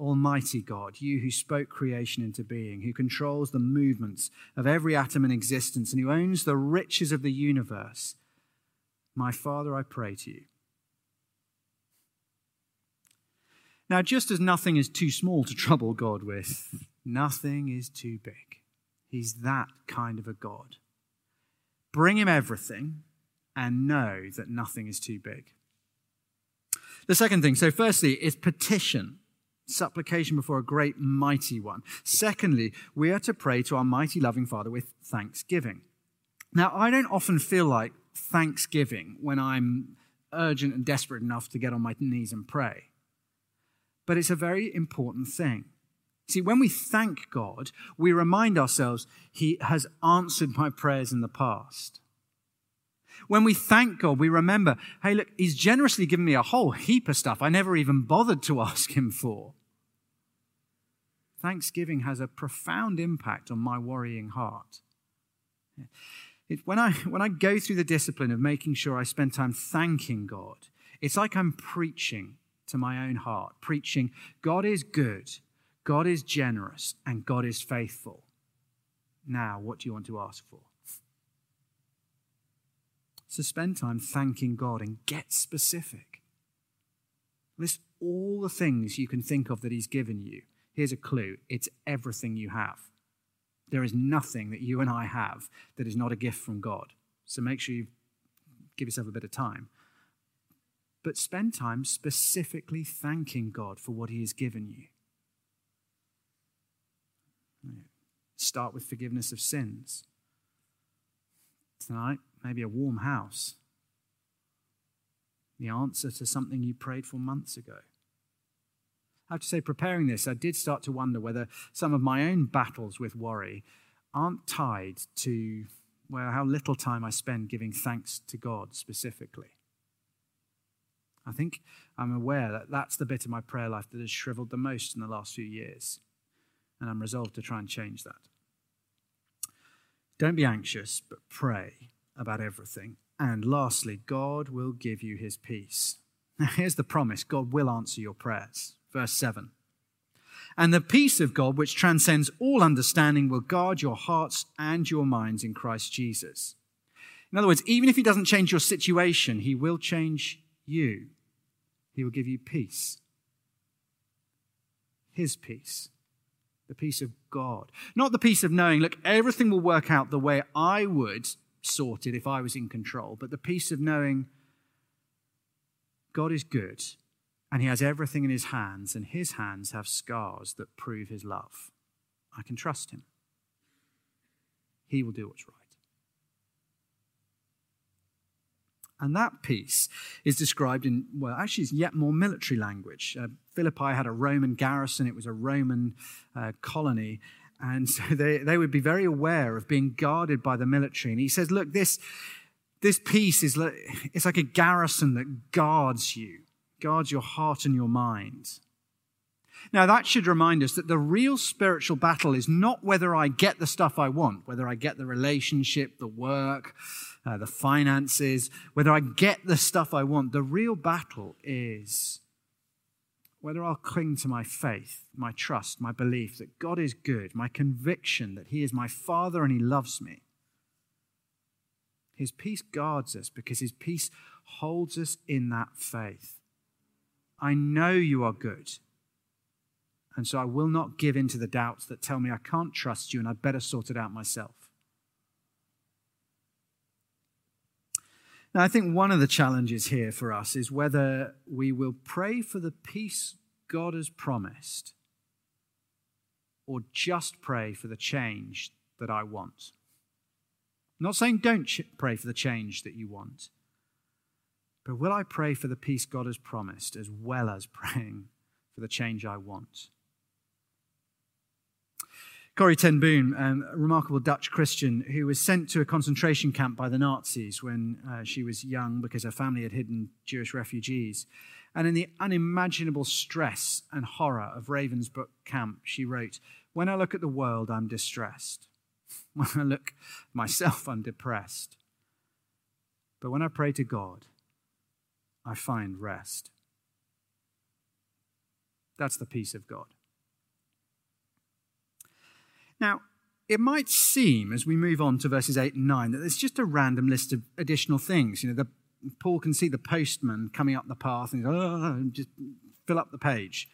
Almighty 0.00 0.62
God, 0.62 1.00
you 1.00 1.20
who 1.20 1.30
spoke 1.30 1.68
creation 1.68 2.24
into 2.24 2.42
being, 2.42 2.82
who 2.82 2.92
controls 2.92 3.50
the 3.50 3.58
movements 3.58 4.30
of 4.56 4.66
every 4.66 4.96
atom 4.96 5.24
in 5.24 5.30
existence, 5.30 5.92
and 5.92 6.00
who 6.00 6.10
owns 6.10 6.44
the 6.44 6.56
riches 6.56 7.12
of 7.12 7.22
the 7.22 7.32
universe. 7.32 8.16
My 9.14 9.30
Father, 9.30 9.74
I 9.74 9.82
pray 9.82 10.14
to 10.16 10.30
you 10.30 10.42
Now, 13.90 14.02
just 14.02 14.30
as 14.30 14.38
nothing 14.38 14.76
is 14.76 14.88
too 14.88 15.10
small 15.10 15.42
to 15.42 15.54
trouble 15.54 15.94
God 15.94 16.22
with, 16.22 16.86
nothing 17.04 17.68
is 17.68 17.88
too 17.88 18.20
big. 18.22 18.60
He's 19.08 19.34
that 19.42 19.66
kind 19.88 20.20
of 20.20 20.28
a 20.28 20.32
God. 20.32 20.76
Bring 21.92 22.16
him 22.16 22.28
everything 22.28 23.02
and 23.56 23.88
know 23.88 24.30
that 24.36 24.48
nothing 24.48 24.86
is 24.86 25.00
too 25.00 25.18
big. 25.18 25.46
The 27.08 27.16
second 27.16 27.42
thing, 27.42 27.56
so 27.56 27.72
firstly, 27.72 28.12
is 28.12 28.36
petition, 28.36 29.18
supplication 29.70 30.36
before 30.36 30.58
a 30.58 30.64
great 30.64 30.98
mighty 30.98 31.60
one. 31.60 31.82
Secondly, 32.04 32.72
we 32.94 33.10
are 33.10 33.20
to 33.20 33.34
pray 33.34 33.62
to 33.64 33.76
our 33.76 33.84
mighty 33.84 34.20
loving 34.20 34.46
Father 34.46 34.70
with 34.70 34.92
thanksgiving. 35.02 35.82
Now, 36.52 36.72
I 36.74 36.90
don't 36.90 37.06
often 37.06 37.38
feel 37.38 37.66
like 37.66 37.92
thanksgiving 38.14 39.16
when 39.20 39.38
I'm 39.38 39.96
urgent 40.32 40.74
and 40.74 40.84
desperate 40.84 41.22
enough 41.22 41.48
to 41.50 41.58
get 41.58 41.72
on 41.72 41.80
my 41.80 41.94
knees 41.98 42.32
and 42.32 42.46
pray 42.46 42.90
but 44.10 44.18
it's 44.18 44.28
a 44.28 44.34
very 44.34 44.74
important 44.74 45.28
thing. 45.28 45.66
See, 46.28 46.40
when 46.40 46.58
we 46.58 46.68
thank 46.68 47.30
God, 47.30 47.70
we 47.96 48.10
remind 48.10 48.58
ourselves 48.58 49.06
He 49.30 49.56
has 49.60 49.86
answered 50.02 50.56
my 50.56 50.68
prayers 50.68 51.12
in 51.12 51.20
the 51.20 51.28
past. 51.28 52.00
When 53.28 53.44
we 53.44 53.54
thank 53.54 54.00
God, 54.00 54.18
we 54.18 54.28
remember, 54.28 54.74
hey, 55.04 55.14
look, 55.14 55.28
He's 55.38 55.54
generously 55.54 56.06
given 56.06 56.24
me 56.24 56.34
a 56.34 56.42
whole 56.42 56.72
heap 56.72 57.08
of 57.08 57.16
stuff 57.16 57.40
I 57.40 57.50
never 57.50 57.76
even 57.76 58.02
bothered 58.02 58.42
to 58.42 58.60
ask 58.60 58.96
Him 58.96 59.12
for. 59.12 59.54
Thanksgiving 61.40 62.00
has 62.00 62.20
a 62.20 62.28
profound 62.28 63.00
impact 63.00 63.50
on 63.50 63.58
my 63.58 63.78
worrying 63.78 64.30
heart. 64.30 64.80
It, 66.48 66.60
when, 66.64 66.78
I, 66.78 66.92
when 67.08 67.22
I 67.22 67.28
go 67.28 67.58
through 67.58 67.76
the 67.76 67.84
discipline 67.84 68.30
of 68.30 68.40
making 68.40 68.74
sure 68.74 68.98
I 68.98 69.04
spend 69.04 69.34
time 69.34 69.52
thanking 69.52 70.26
God, 70.26 70.68
it's 71.00 71.16
like 71.16 71.36
I'm 71.36 71.52
preaching 71.52 72.36
to 72.68 72.78
my 72.78 73.04
own 73.04 73.16
heart, 73.16 73.54
preaching 73.60 74.10
God 74.42 74.64
is 74.64 74.82
good, 74.82 75.30
God 75.84 76.06
is 76.06 76.22
generous, 76.22 76.94
and 77.06 77.24
God 77.24 77.44
is 77.44 77.60
faithful. 77.62 78.22
Now, 79.26 79.58
what 79.60 79.80
do 79.80 79.88
you 79.88 79.92
want 79.92 80.06
to 80.06 80.20
ask 80.20 80.44
for? 80.48 80.60
So 83.30 83.44
spend 83.44 83.76
time 83.76 84.00
thanking 84.00 84.56
God 84.56 84.80
and 84.80 84.98
get 85.06 85.32
specific. 85.32 86.20
List 87.56 87.80
all 88.00 88.40
the 88.40 88.48
things 88.48 88.98
you 88.98 89.06
can 89.06 89.22
think 89.22 89.50
of 89.50 89.60
that 89.60 89.70
He's 89.70 89.86
given 89.86 90.24
you. 90.24 90.42
Here's 90.80 90.92
a 90.92 90.96
clue 90.96 91.36
it's 91.48 91.68
everything 91.86 92.36
you 92.36 92.48
have. 92.48 92.78
There 93.68 93.84
is 93.84 93.92
nothing 93.94 94.50
that 94.50 94.62
you 94.62 94.80
and 94.80 94.90
I 94.90 95.04
have 95.04 95.48
that 95.76 95.86
is 95.86 95.96
not 95.96 96.10
a 96.10 96.16
gift 96.16 96.38
from 96.38 96.60
God. 96.60 96.94
So 97.26 97.42
make 97.42 97.60
sure 97.60 97.74
you 97.74 97.86
give 98.76 98.88
yourself 98.88 99.06
a 99.06 99.12
bit 99.12 99.24
of 99.24 99.30
time 99.30 99.68
but 101.02 101.16
spend 101.16 101.54
time 101.54 101.84
specifically 101.84 102.84
thanking 102.84 103.50
God 103.50 103.80
for 103.80 103.92
what 103.92 104.10
He 104.10 104.20
has 104.20 104.32
given 104.32 104.68
you. 104.68 104.84
Start 108.36 108.74
with 108.74 108.84
forgiveness 108.84 109.32
of 109.32 109.40
sins. 109.40 110.04
Tonight, 111.84 112.18
maybe 112.42 112.62
a 112.62 112.68
warm 112.68 112.98
house. 112.98 113.56
The 115.58 115.68
answer 115.68 116.10
to 116.10 116.26
something 116.26 116.62
you 116.62 116.74
prayed 116.74 117.06
for 117.06 117.16
months 117.16 117.56
ago. 117.56 117.78
I 119.30 119.34
have 119.34 119.42
to 119.42 119.46
say, 119.46 119.60
preparing 119.60 120.08
this, 120.08 120.26
I 120.26 120.34
did 120.34 120.56
start 120.56 120.82
to 120.84 120.92
wonder 120.92 121.20
whether 121.20 121.46
some 121.72 121.94
of 121.94 122.00
my 122.00 122.24
own 122.24 122.46
battles 122.46 122.98
with 122.98 123.14
worry 123.14 123.62
aren't 124.12 124.46
tied 124.46 124.98
to, 125.16 125.66
well, 126.08 126.32
how 126.32 126.44
little 126.44 126.74
time 126.74 127.04
I 127.04 127.10
spend 127.10 127.48
giving 127.48 127.72
thanks 127.72 128.20
to 128.26 128.36
God 128.36 128.74
specifically. 128.74 129.52
I 131.24 131.32
think 131.32 131.60
I'm 131.96 132.14
aware 132.14 132.50
that 132.50 132.70
that's 132.70 132.96
the 132.96 133.06
bit 133.06 133.24
of 133.24 133.30
my 133.30 133.40
prayer 133.40 133.68
life 133.68 133.86
that 133.92 134.00
has 134.00 134.10
shriveled 134.10 134.50
the 134.50 134.56
most 134.56 134.96
in 134.96 135.00
the 135.00 135.06
last 135.06 135.34
few 135.34 135.44
years. 135.44 136.00
And 136.80 136.90
I'm 136.90 137.00
resolved 137.00 137.34
to 137.36 137.42
try 137.42 137.60
and 137.60 137.68
change 137.68 138.02
that. 138.02 138.14
Don't 140.18 140.34
be 140.34 140.44
anxious, 140.44 141.00
but 141.08 141.18
pray 141.28 141.90
about 142.18 142.40
everything. 142.40 142.96
And 143.18 143.44
lastly, 143.44 144.00
God 144.06 144.48
will 144.48 144.72
give 144.72 145.02
you 145.02 145.16
his 145.16 145.36
peace. 145.36 145.96
Now, 146.40 146.46
here's 146.46 146.76
the 146.76 146.84
promise 146.84 147.22
God 147.22 147.52
will 147.52 147.68
answer 147.68 148.00
your 148.00 148.14
prayers. 148.14 148.74
Verse 148.92 149.12
7. 149.12 149.50
And 150.56 150.74
the 150.74 150.80
peace 150.80 151.20
of 151.20 151.32
God, 151.32 151.56
which 151.56 151.74
transcends 151.74 152.30
all 152.38 152.62
understanding, 152.62 153.28
will 153.28 153.40
guard 153.40 153.82
your 153.82 153.96
hearts 153.96 154.46
and 154.58 154.90
your 154.90 155.06
minds 155.06 155.44
in 155.44 155.54
Christ 155.54 155.92
Jesus. 155.92 156.56
In 157.32 157.38
other 157.38 157.46
words, 157.46 157.62
even 157.66 157.88
if 157.88 157.96
he 157.96 158.02
doesn't 158.02 158.24
change 158.24 158.52
your 158.52 158.60
situation, 158.60 159.40
he 159.40 159.54
will 159.54 159.78
change 159.78 160.42
you. 160.66 161.06
He 161.94 162.02
will 162.02 162.10
give 162.10 162.26
you 162.26 162.38
peace. 162.38 162.98
His 165.12 165.36
peace. 165.36 165.90
The 166.68 166.74
peace 166.74 167.00
of 167.00 167.10
God. 167.30 167.70
Not 167.94 168.12
the 168.12 168.18
peace 168.18 168.42
of 168.42 168.52
knowing, 168.52 168.80
look, 168.80 168.96
everything 169.04 169.50
will 169.50 169.60
work 169.60 169.90
out 169.90 170.10
the 170.10 170.18
way 170.18 170.42
I 170.54 170.86
would 170.86 171.26
sort 171.62 172.06
it 172.06 172.14
if 172.14 172.26
I 172.26 172.40
was 172.40 172.56
in 172.56 172.68
control, 172.68 173.16
but 173.20 173.30
the 173.30 173.38
peace 173.38 173.70
of 173.70 173.80
knowing 173.80 174.26
God 176.12 176.32
is 176.32 176.42
good 176.42 176.82
and 177.52 177.62
he 177.62 177.68
has 177.68 177.82
everything 177.82 178.24
in 178.24 178.30
his 178.30 178.46
hands, 178.46 178.94
and 178.94 179.06
his 179.06 179.32
hands 179.32 179.72
have 179.72 179.88
scars 179.88 180.54
that 180.54 180.76
prove 180.76 181.08
his 181.08 181.24
love. 181.24 181.70
I 182.36 182.42
can 182.42 182.56
trust 182.56 182.90
him. 182.90 183.02
He 184.86 185.02
will 185.02 185.12
do 185.12 185.28
what's 185.28 185.46
right. 185.48 185.56
And 189.00 189.16
that 189.16 189.42
peace 189.42 189.88
is 190.24 190.36
described 190.36 190.84
in, 190.84 191.06
well, 191.18 191.34
actually, 191.34 191.62
it's 191.64 191.72
yet 191.72 191.94
more 191.94 192.12
military 192.12 192.60
language. 192.60 193.16
Uh, 193.18 193.28
Philippi 193.54 193.94
had 193.94 194.06
a 194.06 194.12
Roman 194.12 194.54
garrison, 194.54 195.06
it 195.06 195.14
was 195.14 195.26
a 195.26 195.32
Roman 195.32 195.94
uh, 196.36 196.52
colony. 196.60 197.20
And 197.60 197.88
so 197.88 198.02
they, 198.10 198.38
they 198.38 198.58
would 198.58 198.70
be 198.70 198.80
very 198.80 199.04
aware 199.04 199.56
of 199.56 199.66
being 199.66 199.94
guarded 199.96 200.42
by 200.42 200.56
the 200.56 200.66
military. 200.66 201.12
And 201.12 201.20
he 201.20 201.28
says, 201.28 201.50
look, 201.50 201.72
this, 201.72 201.98
this 202.82 202.98
peace 202.98 203.42
is 203.42 203.56
like, 203.56 203.74
it's 204.12 204.26
like 204.26 204.36
a 204.36 204.42
garrison 204.42 205.14
that 205.14 205.52
guards 205.52 206.16
you, 206.16 206.40
guards 206.80 207.10
your 207.10 207.22
heart 207.22 207.64
and 207.64 207.74
your 207.74 207.88
mind. 207.88 208.60
Now, 209.72 209.86
that 209.86 210.06
should 210.06 210.26
remind 210.26 210.62
us 210.62 210.72
that 210.72 210.88
the 210.88 210.98
real 210.98 211.36
spiritual 211.36 211.96
battle 211.96 212.34
is 212.34 212.48
not 212.48 212.82
whether 212.82 213.14
I 213.14 213.28
get 213.28 213.58
the 213.58 213.66
stuff 213.66 213.98
I 213.98 214.08
want, 214.08 214.48
whether 214.48 214.68
I 214.68 214.74
get 214.74 214.96
the 214.96 215.06
relationship, 215.06 215.98
the 215.98 216.06
work, 216.06 216.74
uh, 217.26 217.36
the 217.36 217.46
finances, 217.46 218.50
whether 218.74 218.90
I 218.90 219.00
get 219.00 219.46
the 219.46 219.56
stuff 219.56 219.92
I 219.92 220.02
want. 220.02 220.32
The 220.32 220.42
real 220.42 220.74
battle 220.74 221.36
is 221.44 222.20
whether 223.40 223.64
I'll 223.64 223.74
cling 223.74 224.16
to 224.16 224.28
my 224.28 224.42
faith, 224.42 225.04
my 225.16 225.32
trust, 225.32 225.80
my 225.80 225.92
belief 225.92 226.38
that 226.38 226.58
God 226.58 226.78
is 226.78 226.94
good, 226.94 227.34
my 227.34 227.48
conviction 227.48 228.34
that 228.34 228.48
He 228.48 228.62
is 228.62 228.72
my 228.72 228.88
Father 228.88 229.44
and 229.44 229.52
He 229.52 229.58
loves 229.58 230.00
me. 230.00 230.22
His 232.14 232.32
peace 232.32 232.62
guards 232.62 233.16
us 233.16 233.30
because 233.30 233.60
His 233.60 233.72
peace 233.72 234.10
holds 234.58 234.98
us 234.98 235.16
in 235.26 235.48
that 235.50 235.68
faith. 235.76 236.39
I 237.40 237.54
know 237.54 237.92
you 237.92 238.24
are 238.24 238.32
good. 238.32 238.70
And 240.16 240.26
so 240.26 240.38
I 240.38 240.44
will 240.44 240.68
not 240.68 240.98
give 240.98 241.16
in 241.16 241.28
to 241.28 241.38
the 241.38 241.46
doubts 241.46 241.86
that 241.86 242.02
tell 242.02 242.20
me 242.20 242.30
I 242.30 242.36
can't 242.36 242.74
trust 242.74 243.14
you 243.14 243.20
and 243.20 243.28
I'd 243.28 243.42
better 243.42 243.60
sort 243.60 243.90
it 243.90 243.96
out 243.96 244.12
myself. 244.12 244.54
Now, 248.52 248.64
I 248.64 248.68
think 248.68 248.94
one 248.94 249.12
of 249.12 249.20
the 249.20 249.28
challenges 249.28 249.86
here 249.86 250.10
for 250.10 250.32
us 250.32 250.56
is 250.56 250.72
whether 250.72 251.34
we 251.48 251.70
will 251.70 251.94
pray 252.04 252.42
for 252.42 252.58
the 252.58 252.72
peace 252.72 253.36
God 253.68 253.94
has 253.94 254.08
promised 254.08 254.92
or 256.66 256.80
just 256.92 257.40
pray 257.40 257.74
for 257.74 257.86
the 257.86 257.96
change 257.96 258.72
that 258.98 259.10
I 259.10 259.22
want. 259.22 259.72
I'm 260.98 261.04
not 261.04 261.16
saying 261.16 261.38
don't 261.38 261.70
pray 261.96 262.16
for 262.16 262.26
the 262.26 262.34
change 262.34 262.82
that 262.82 262.94
you 262.94 263.08
want, 263.08 263.48
but 264.90 264.98
will 264.98 265.12
I 265.12 265.22
pray 265.22 265.54
for 265.54 265.68
the 265.68 265.76
peace 265.76 266.04
God 266.04 266.26
has 266.26 266.36
promised 266.36 266.96
as 266.96 267.08
well 267.08 267.48
as 267.48 267.64
praying 267.64 268.24
for 268.74 268.80
the 268.80 268.88
change 268.88 269.24
I 269.24 269.36
want? 269.36 269.86
Corrie 272.56 272.74
ten 272.74 272.98
Boom, 272.98 273.32
um, 273.38 273.64
a 273.72 273.76
remarkable 273.76 274.18
Dutch 274.18 274.50
Christian 274.50 275.02
who 275.02 275.26
was 275.26 275.38
sent 275.38 275.70
to 275.70 275.80
a 275.80 275.84
concentration 275.84 276.50
camp 276.50 276.76
by 276.76 276.88
the 276.88 276.98
Nazis 276.98 277.62
when 277.62 277.98
uh, 278.10 278.24
she 278.24 278.42
was 278.42 278.64
young 278.64 279.00
because 279.00 279.22
her 279.22 279.30
family 279.30 279.62
had 279.62 279.70
hidden 279.70 280.10
Jewish 280.26 280.52
refugees. 280.52 281.26
And 281.72 281.86
in 281.86 281.94
the 281.94 282.08
unimaginable 282.18 283.04
stress 283.04 283.82
and 283.92 284.04
horror 284.04 284.50
of 284.56 284.66
Ravensbrück 284.66 285.28
camp, 285.44 285.82
she 285.84 286.04
wrote, 286.04 286.40
When 286.72 286.88
I 286.88 286.96
look 286.96 287.14
at 287.14 287.20
the 287.20 287.28
world, 287.28 287.70
I'm 287.70 287.86
distressed. 287.86 288.66
When 289.34 289.46
I 289.54 289.62
look 289.62 289.94
myself, 290.34 290.88
I'm 290.88 291.02
depressed. 291.02 291.76
But 293.20 293.30
when 293.30 293.42
I 293.42 293.46
pray 293.46 293.70
to 293.70 293.84
God, 293.84 294.26
I 295.50 295.54
find 295.54 296.00
rest. 296.00 296.50
That's 298.98 299.16
the 299.16 299.26
peace 299.26 299.54
of 299.54 299.66
God. 299.66 299.86
Now, 302.80 303.00
it 303.48 303.58
might 303.58 303.88
seem 303.88 304.52
as 304.52 304.64
we 304.64 304.76
move 304.76 305.00
on 305.00 305.18
to 305.18 305.28
verses 305.28 305.58
8 305.58 305.74
and 305.74 305.88
9 305.88 306.12
that 306.12 306.18
there's 306.18 306.36
just 306.36 306.58
a 306.58 306.64
random 306.64 307.08
list 307.08 307.32
of 307.32 307.42
additional 307.58 307.98
things. 307.98 308.44
You 308.44 308.50
know, 308.50 308.54
the, 308.54 308.68
Paul 309.20 309.40
can 309.40 309.52
see 309.52 309.68
the 309.68 309.78
postman 309.78 310.50
coming 310.52 310.76
up 310.76 310.86
the 310.86 310.94
path 310.94 311.32
and, 311.32 311.44
oh, 311.46 312.04
just 312.12 312.28
fill 312.86 312.98
up 312.98 313.10
the 313.10 313.18
page. 313.18 313.68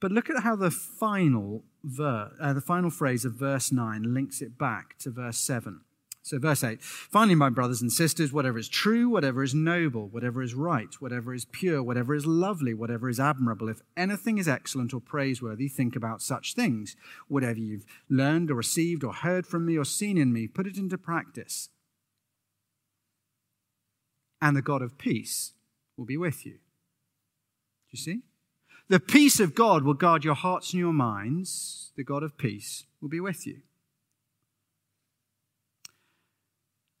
But 0.00 0.10
look 0.10 0.28
at 0.28 0.42
how 0.42 0.56
the 0.56 0.70
final, 0.70 1.62
ver- 1.84 2.32
uh, 2.40 2.52
the 2.52 2.60
final 2.60 2.90
phrase 2.90 3.24
of 3.24 3.34
verse 3.34 3.70
9 3.70 4.12
links 4.12 4.42
it 4.42 4.58
back 4.58 4.98
to 4.98 5.10
verse 5.10 5.38
7. 5.38 5.82
So, 6.26 6.40
verse 6.40 6.64
8 6.64 6.82
Finally, 6.82 7.36
my 7.36 7.50
brothers 7.50 7.80
and 7.80 7.92
sisters, 7.92 8.32
whatever 8.32 8.58
is 8.58 8.68
true, 8.68 9.08
whatever 9.08 9.44
is 9.44 9.54
noble, 9.54 10.08
whatever 10.08 10.42
is 10.42 10.54
right, 10.54 10.92
whatever 10.98 11.32
is 11.32 11.44
pure, 11.44 11.80
whatever 11.80 12.16
is 12.16 12.26
lovely, 12.26 12.74
whatever 12.74 13.08
is 13.08 13.20
admirable, 13.20 13.68
if 13.68 13.80
anything 13.96 14.36
is 14.36 14.48
excellent 14.48 14.92
or 14.92 14.98
praiseworthy, 14.98 15.68
think 15.68 15.94
about 15.94 16.20
such 16.20 16.54
things. 16.54 16.96
Whatever 17.28 17.60
you've 17.60 17.86
learned 18.10 18.50
or 18.50 18.56
received 18.56 19.04
or 19.04 19.12
heard 19.12 19.46
from 19.46 19.66
me 19.66 19.78
or 19.78 19.84
seen 19.84 20.18
in 20.18 20.32
me, 20.32 20.48
put 20.48 20.66
it 20.66 20.76
into 20.76 20.98
practice. 20.98 21.68
And 24.42 24.56
the 24.56 24.62
God 24.62 24.82
of 24.82 24.98
peace 24.98 25.52
will 25.96 26.06
be 26.06 26.16
with 26.16 26.44
you. 26.44 26.54
Do 26.54 26.58
you 27.92 27.98
see? 27.98 28.22
The 28.88 28.98
peace 28.98 29.38
of 29.38 29.54
God 29.54 29.84
will 29.84 29.94
guard 29.94 30.24
your 30.24 30.34
hearts 30.34 30.72
and 30.72 30.80
your 30.80 30.92
minds. 30.92 31.92
The 31.96 32.02
God 32.02 32.24
of 32.24 32.36
peace 32.36 32.84
will 33.00 33.08
be 33.08 33.20
with 33.20 33.46
you. 33.46 33.60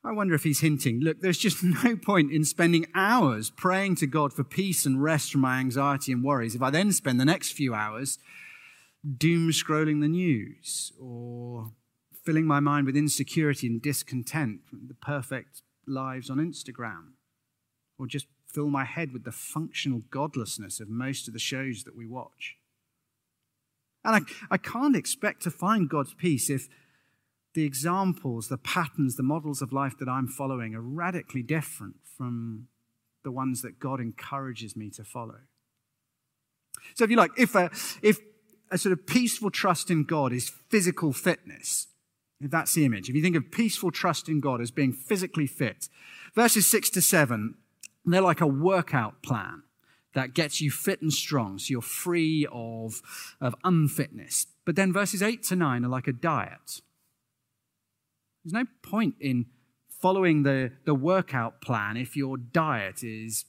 I 0.06 0.12
wonder 0.12 0.34
if 0.34 0.44
he's 0.44 0.60
hinting 0.60 1.00
look, 1.00 1.20
there's 1.20 1.38
just 1.38 1.62
no 1.84 1.96
point 1.96 2.30
in 2.30 2.44
spending 2.44 2.86
hours 2.94 3.50
praying 3.50 3.96
to 3.96 4.06
God 4.06 4.32
for 4.32 4.44
peace 4.44 4.86
and 4.86 5.02
rest 5.02 5.32
from 5.32 5.40
my 5.40 5.58
anxiety 5.58 6.12
and 6.12 6.22
worries 6.22 6.54
if 6.54 6.62
I 6.62 6.70
then 6.70 6.92
spend 6.92 7.18
the 7.18 7.24
next 7.24 7.52
few 7.52 7.74
hours 7.74 8.18
doom 9.18 9.50
scrolling 9.50 10.00
the 10.00 10.08
news 10.08 10.92
or 11.00 11.72
filling 12.24 12.46
my 12.46 12.60
mind 12.60 12.86
with 12.86 12.96
insecurity 12.96 13.66
and 13.66 13.82
discontent 13.82 14.60
from 14.68 14.86
the 14.88 14.94
perfect 14.94 15.62
lives 15.86 16.30
on 16.30 16.38
Instagram 16.38 17.12
or 17.98 18.06
just 18.06 18.26
fill 18.46 18.68
my 18.68 18.84
head 18.84 19.12
with 19.12 19.24
the 19.24 19.32
functional 19.32 20.02
godlessness 20.10 20.80
of 20.80 20.88
most 20.88 21.26
of 21.26 21.34
the 21.34 21.40
shows 21.40 21.84
that 21.84 21.96
we 21.96 22.06
watch. 22.06 22.56
And 24.04 24.16
I, 24.16 24.54
I 24.54 24.56
can't 24.56 24.96
expect 24.96 25.42
to 25.42 25.50
find 25.50 25.88
God's 25.88 26.14
peace 26.14 26.48
if 26.48 26.68
the 27.56 27.64
examples, 27.64 28.48
the 28.48 28.58
patterns, 28.58 29.16
the 29.16 29.22
models 29.22 29.62
of 29.62 29.72
life 29.72 29.96
that 29.98 30.08
I'm 30.08 30.28
following 30.28 30.74
are 30.74 30.82
radically 30.82 31.42
different 31.42 31.96
from 32.16 32.68
the 33.24 33.32
ones 33.32 33.62
that 33.62 33.80
God 33.80 33.98
encourages 33.98 34.76
me 34.76 34.90
to 34.90 35.02
follow. 35.02 35.38
So, 36.94 37.02
if 37.02 37.10
you 37.10 37.16
like, 37.16 37.30
if 37.36 37.54
a, 37.54 37.70
if 38.02 38.18
a 38.70 38.76
sort 38.76 38.92
of 38.92 39.06
peaceful 39.06 39.50
trust 39.50 39.90
in 39.90 40.04
God 40.04 40.34
is 40.34 40.52
physical 40.68 41.14
fitness, 41.14 41.86
if 42.40 42.50
that's 42.50 42.74
the 42.74 42.84
image, 42.84 43.08
if 43.08 43.16
you 43.16 43.22
think 43.22 43.36
of 43.36 43.50
peaceful 43.50 43.90
trust 43.90 44.28
in 44.28 44.38
God 44.38 44.60
as 44.60 44.70
being 44.70 44.92
physically 44.92 45.46
fit, 45.46 45.88
verses 46.34 46.66
6 46.66 46.90
to 46.90 47.00
7, 47.00 47.54
they're 48.04 48.20
like 48.20 48.42
a 48.42 48.46
workout 48.46 49.22
plan 49.22 49.62
that 50.14 50.34
gets 50.34 50.60
you 50.60 50.70
fit 50.70 51.00
and 51.00 51.12
strong, 51.12 51.58
so 51.58 51.70
you're 51.70 51.80
free 51.80 52.46
of, 52.52 53.00
of 53.40 53.54
unfitness. 53.64 54.46
But 54.66 54.76
then 54.76 54.92
verses 54.92 55.22
8 55.22 55.42
to 55.44 55.56
9 55.56 55.84
are 55.86 55.88
like 55.88 56.06
a 56.06 56.12
diet. 56.12 56.82
There's 58.46 58.64
no 58.64 58.70
point 58.80 59.16
in 59.18 59.46
following 59.88 60.44
the, 60.44 60.70
the 60.84 60.94
workout 60.94 61.60
plan 61.60 61.96
if 61.96 62.16
your 62.16 62.36
diet 62.36 63.02
is 63.02 63.44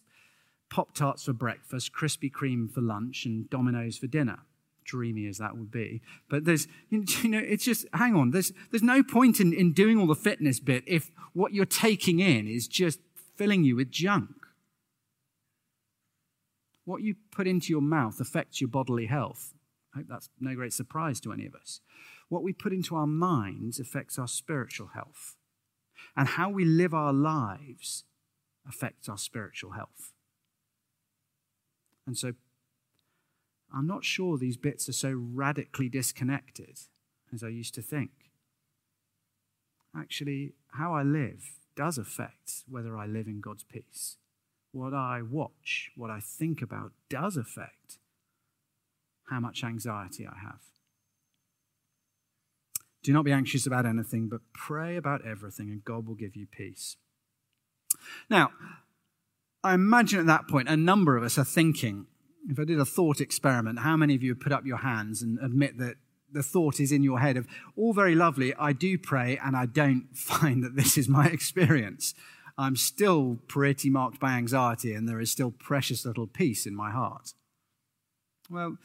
Pop 0.71 0.95
Tarts 0.95 1.25
for 1.25 1.33
breakfast, 1.33 1.91
Krispy 1.93 2.31
Kreme 2.31 2.71
for 2.71 2.81
lunch, 2.81 3.23
and 3.23 3.47
Domino's 3.47 3.99
for 3.99 4.07
dinner. 4.07 4.39
Dreamy 4.85 5.27
as 5.27 5.37
that 5.37 5.55
would 5.55 5.69
be. 5.69 6.01
But 6.31 6.45
there's, 6.45 6.67
you 6.89 7.29
know, 7.29 7.37
it's 7.37 7.63
just, 7.63 7.85
hang 7.93 8.15
on, 8.15 8.31
there's, 8.31 8.51
there's 8.71 8.81
no 8.81 9.03
point 9.03 9.39
in, 9.39 9.53
in 9.53 9.71
doing 9.71 9.99
all 9.99 10.07
the 10.07 10.15
fitness 10.15 10.59
bit 10.59 10.83
if 10.87 11.11
what 11.33 11.53
you're 11.53 11.65
taking 11.65 12.19
in 12.19 12.47
is 12.47 12.67
just 12.67 12.99
filling 13.35 13.63
you 13.63 13.75
with 13.75 13.91
junk. 13.91 14.31
What 16.85 17.03
you 17.03 17.17
put 17.29 17.45
into 17.45 17.69
your 17.69 17.83
mouth 17.83 18.19
affects 18.19 18.61
your 18.61 18.69
bodily 18.69 19.05
health. 19.05 19.53
I 19.93 19.99
hope 19.99 20.07
that's 20.09 20.29
no 20.39 20.55
great 20.55 20.73
surprise 20.73 21.19
to 21.19 21.33
any 21.33 21.45
of 21.45 21.53
us. 21.53 21.81
What 22.29 22.43
we 22.43 22.53
put 22.53 22.73
into 22.73 22.95
our 22.95 23.07
minds 23.07 23.79
affects 23.79 24.19
our 24.19 24.27
spiritual 24.27 24.87
health. 24.87 25.35
And 26.15 26.27
how 26.29 26.49
we 26.49 26.65
live 26.65 26.93
our 26.93 27.13
lives 27.13 28.03
affects 28.67 29.07
our 29.07 29.17
spiritual 29.17 29.71
health. 29.71 30.13
And 32.05 32.17
so 32.17 32.33
I'm 33.73 33.87
not 33.87 34.03
sure 34.05 34.37
these 34.37 34.57
bits 34.57 34.87
are 34.89 34.93
so 34.93 35.13
radically 35.13 35.89
disconnected 35.89 36.79
as 37.33 37.43
I 37.43 37.49
used 37.49 37.75
to 37.75 37.81
think. 37.81 38.11
Actually, 39.95 40.53
how 40.73 40.93
I 40.93 41.03
live 41.03 41.59
does 41.75 41.97
affect 41.97 42.63
whether 42.67 42.97
I 42.97 43.05
live 43.05 43.27
in 43.27 43.41
God's 43.41 43.63
peace. 43.63 44.17
What 44.71 44.93
I 44.93 45.21
watch, 45.21 45.91
what 45.95 46.09
I 46.09 46.19
think 46.19 46.61
about, 46.61 46.91
does 47.09 47.37
affect 47.37 47.99
how 49.29 49.39
much 49.39 49.63
anxiety 49.63 50.25
I 50.25 50.37
have. 50.39 50.61
Do 53.03 53.13
not 53.13 53.25
be 53.25 53.31
anxious 53.31 53.65
about 53.65 53.85
anything, 53.85 54.27
but 54.27 54.41
pray 54.53 54.97
about 54.97 55.25
everything, 55.25 55.69
and 55.69 55.83
God 55.83 56.07
will 56.07 56.15
give 56.15 56.35
you 56.35 56.47
peace. 56.47 56.97
Now, 58.29 58.51
I 59.63 59.73
imagine 59.73 60.19
at 60.19 60.25
that 60.27 60.47
point, 60.47 60.69
a 60.69 60.77
number 60.77 61.17
of 61.17 61.23
us 61.23 61.37
are 61.37 61.45
thinking, 61.45 62.07
if 62.49 62.59
I 62.59 62.63
did 62.63 62.79
a 62.79 62.85
thought 62.85 63.19
experiment, 63.19 63.79
how 63.79 63.97
many 63.97 64.15
of 64.15 64.23
you 64.23 64.31
would 64.31 64.41
put 64.41 64.51
up 64.51 64.65
your 64.65 64.77
hands 64.77 65.21
and 65.21 65.39
admit 65.39 65.77
that 65.77 65.95
the 66.31 66.43
thought 66.43 66.79
is 66.79 66.91
in 66.91 67.03
your 67.03 67.19
head 67.19 67.37
of, 67.37 67.47
all 67.75 67.93
very 67.93 68.15
lovely, 68.15 68.53
I 68.55 68.73
do 68.73 68.97
pray 68.97 69.39
and 69.43 69.55
I 69.55 69.65
don't 69.65 70.07
find 70.13 70.63
that 70.63 70.75
this 70.75 70.97
is 70.97 71.07
my 71.07 71.27
experience. 71.27 72.13
I'm 72.57 72.75
still 72.75 73.39
pretty 73.47 73.89
marked 73.89 74.19
by 74.19 74.31
anxiety 74.31 74.93
and 74.93 75.07
there 75.07 75.19
is 75.19 75.29
still 75.31 75.51
precious 75.51 76.05
little 76.05 76.27
peace 76.27 76.65
in 76.65 76.75
my 76.75 76.91
heart. 76.91 77.33
Well, 78.49 78.77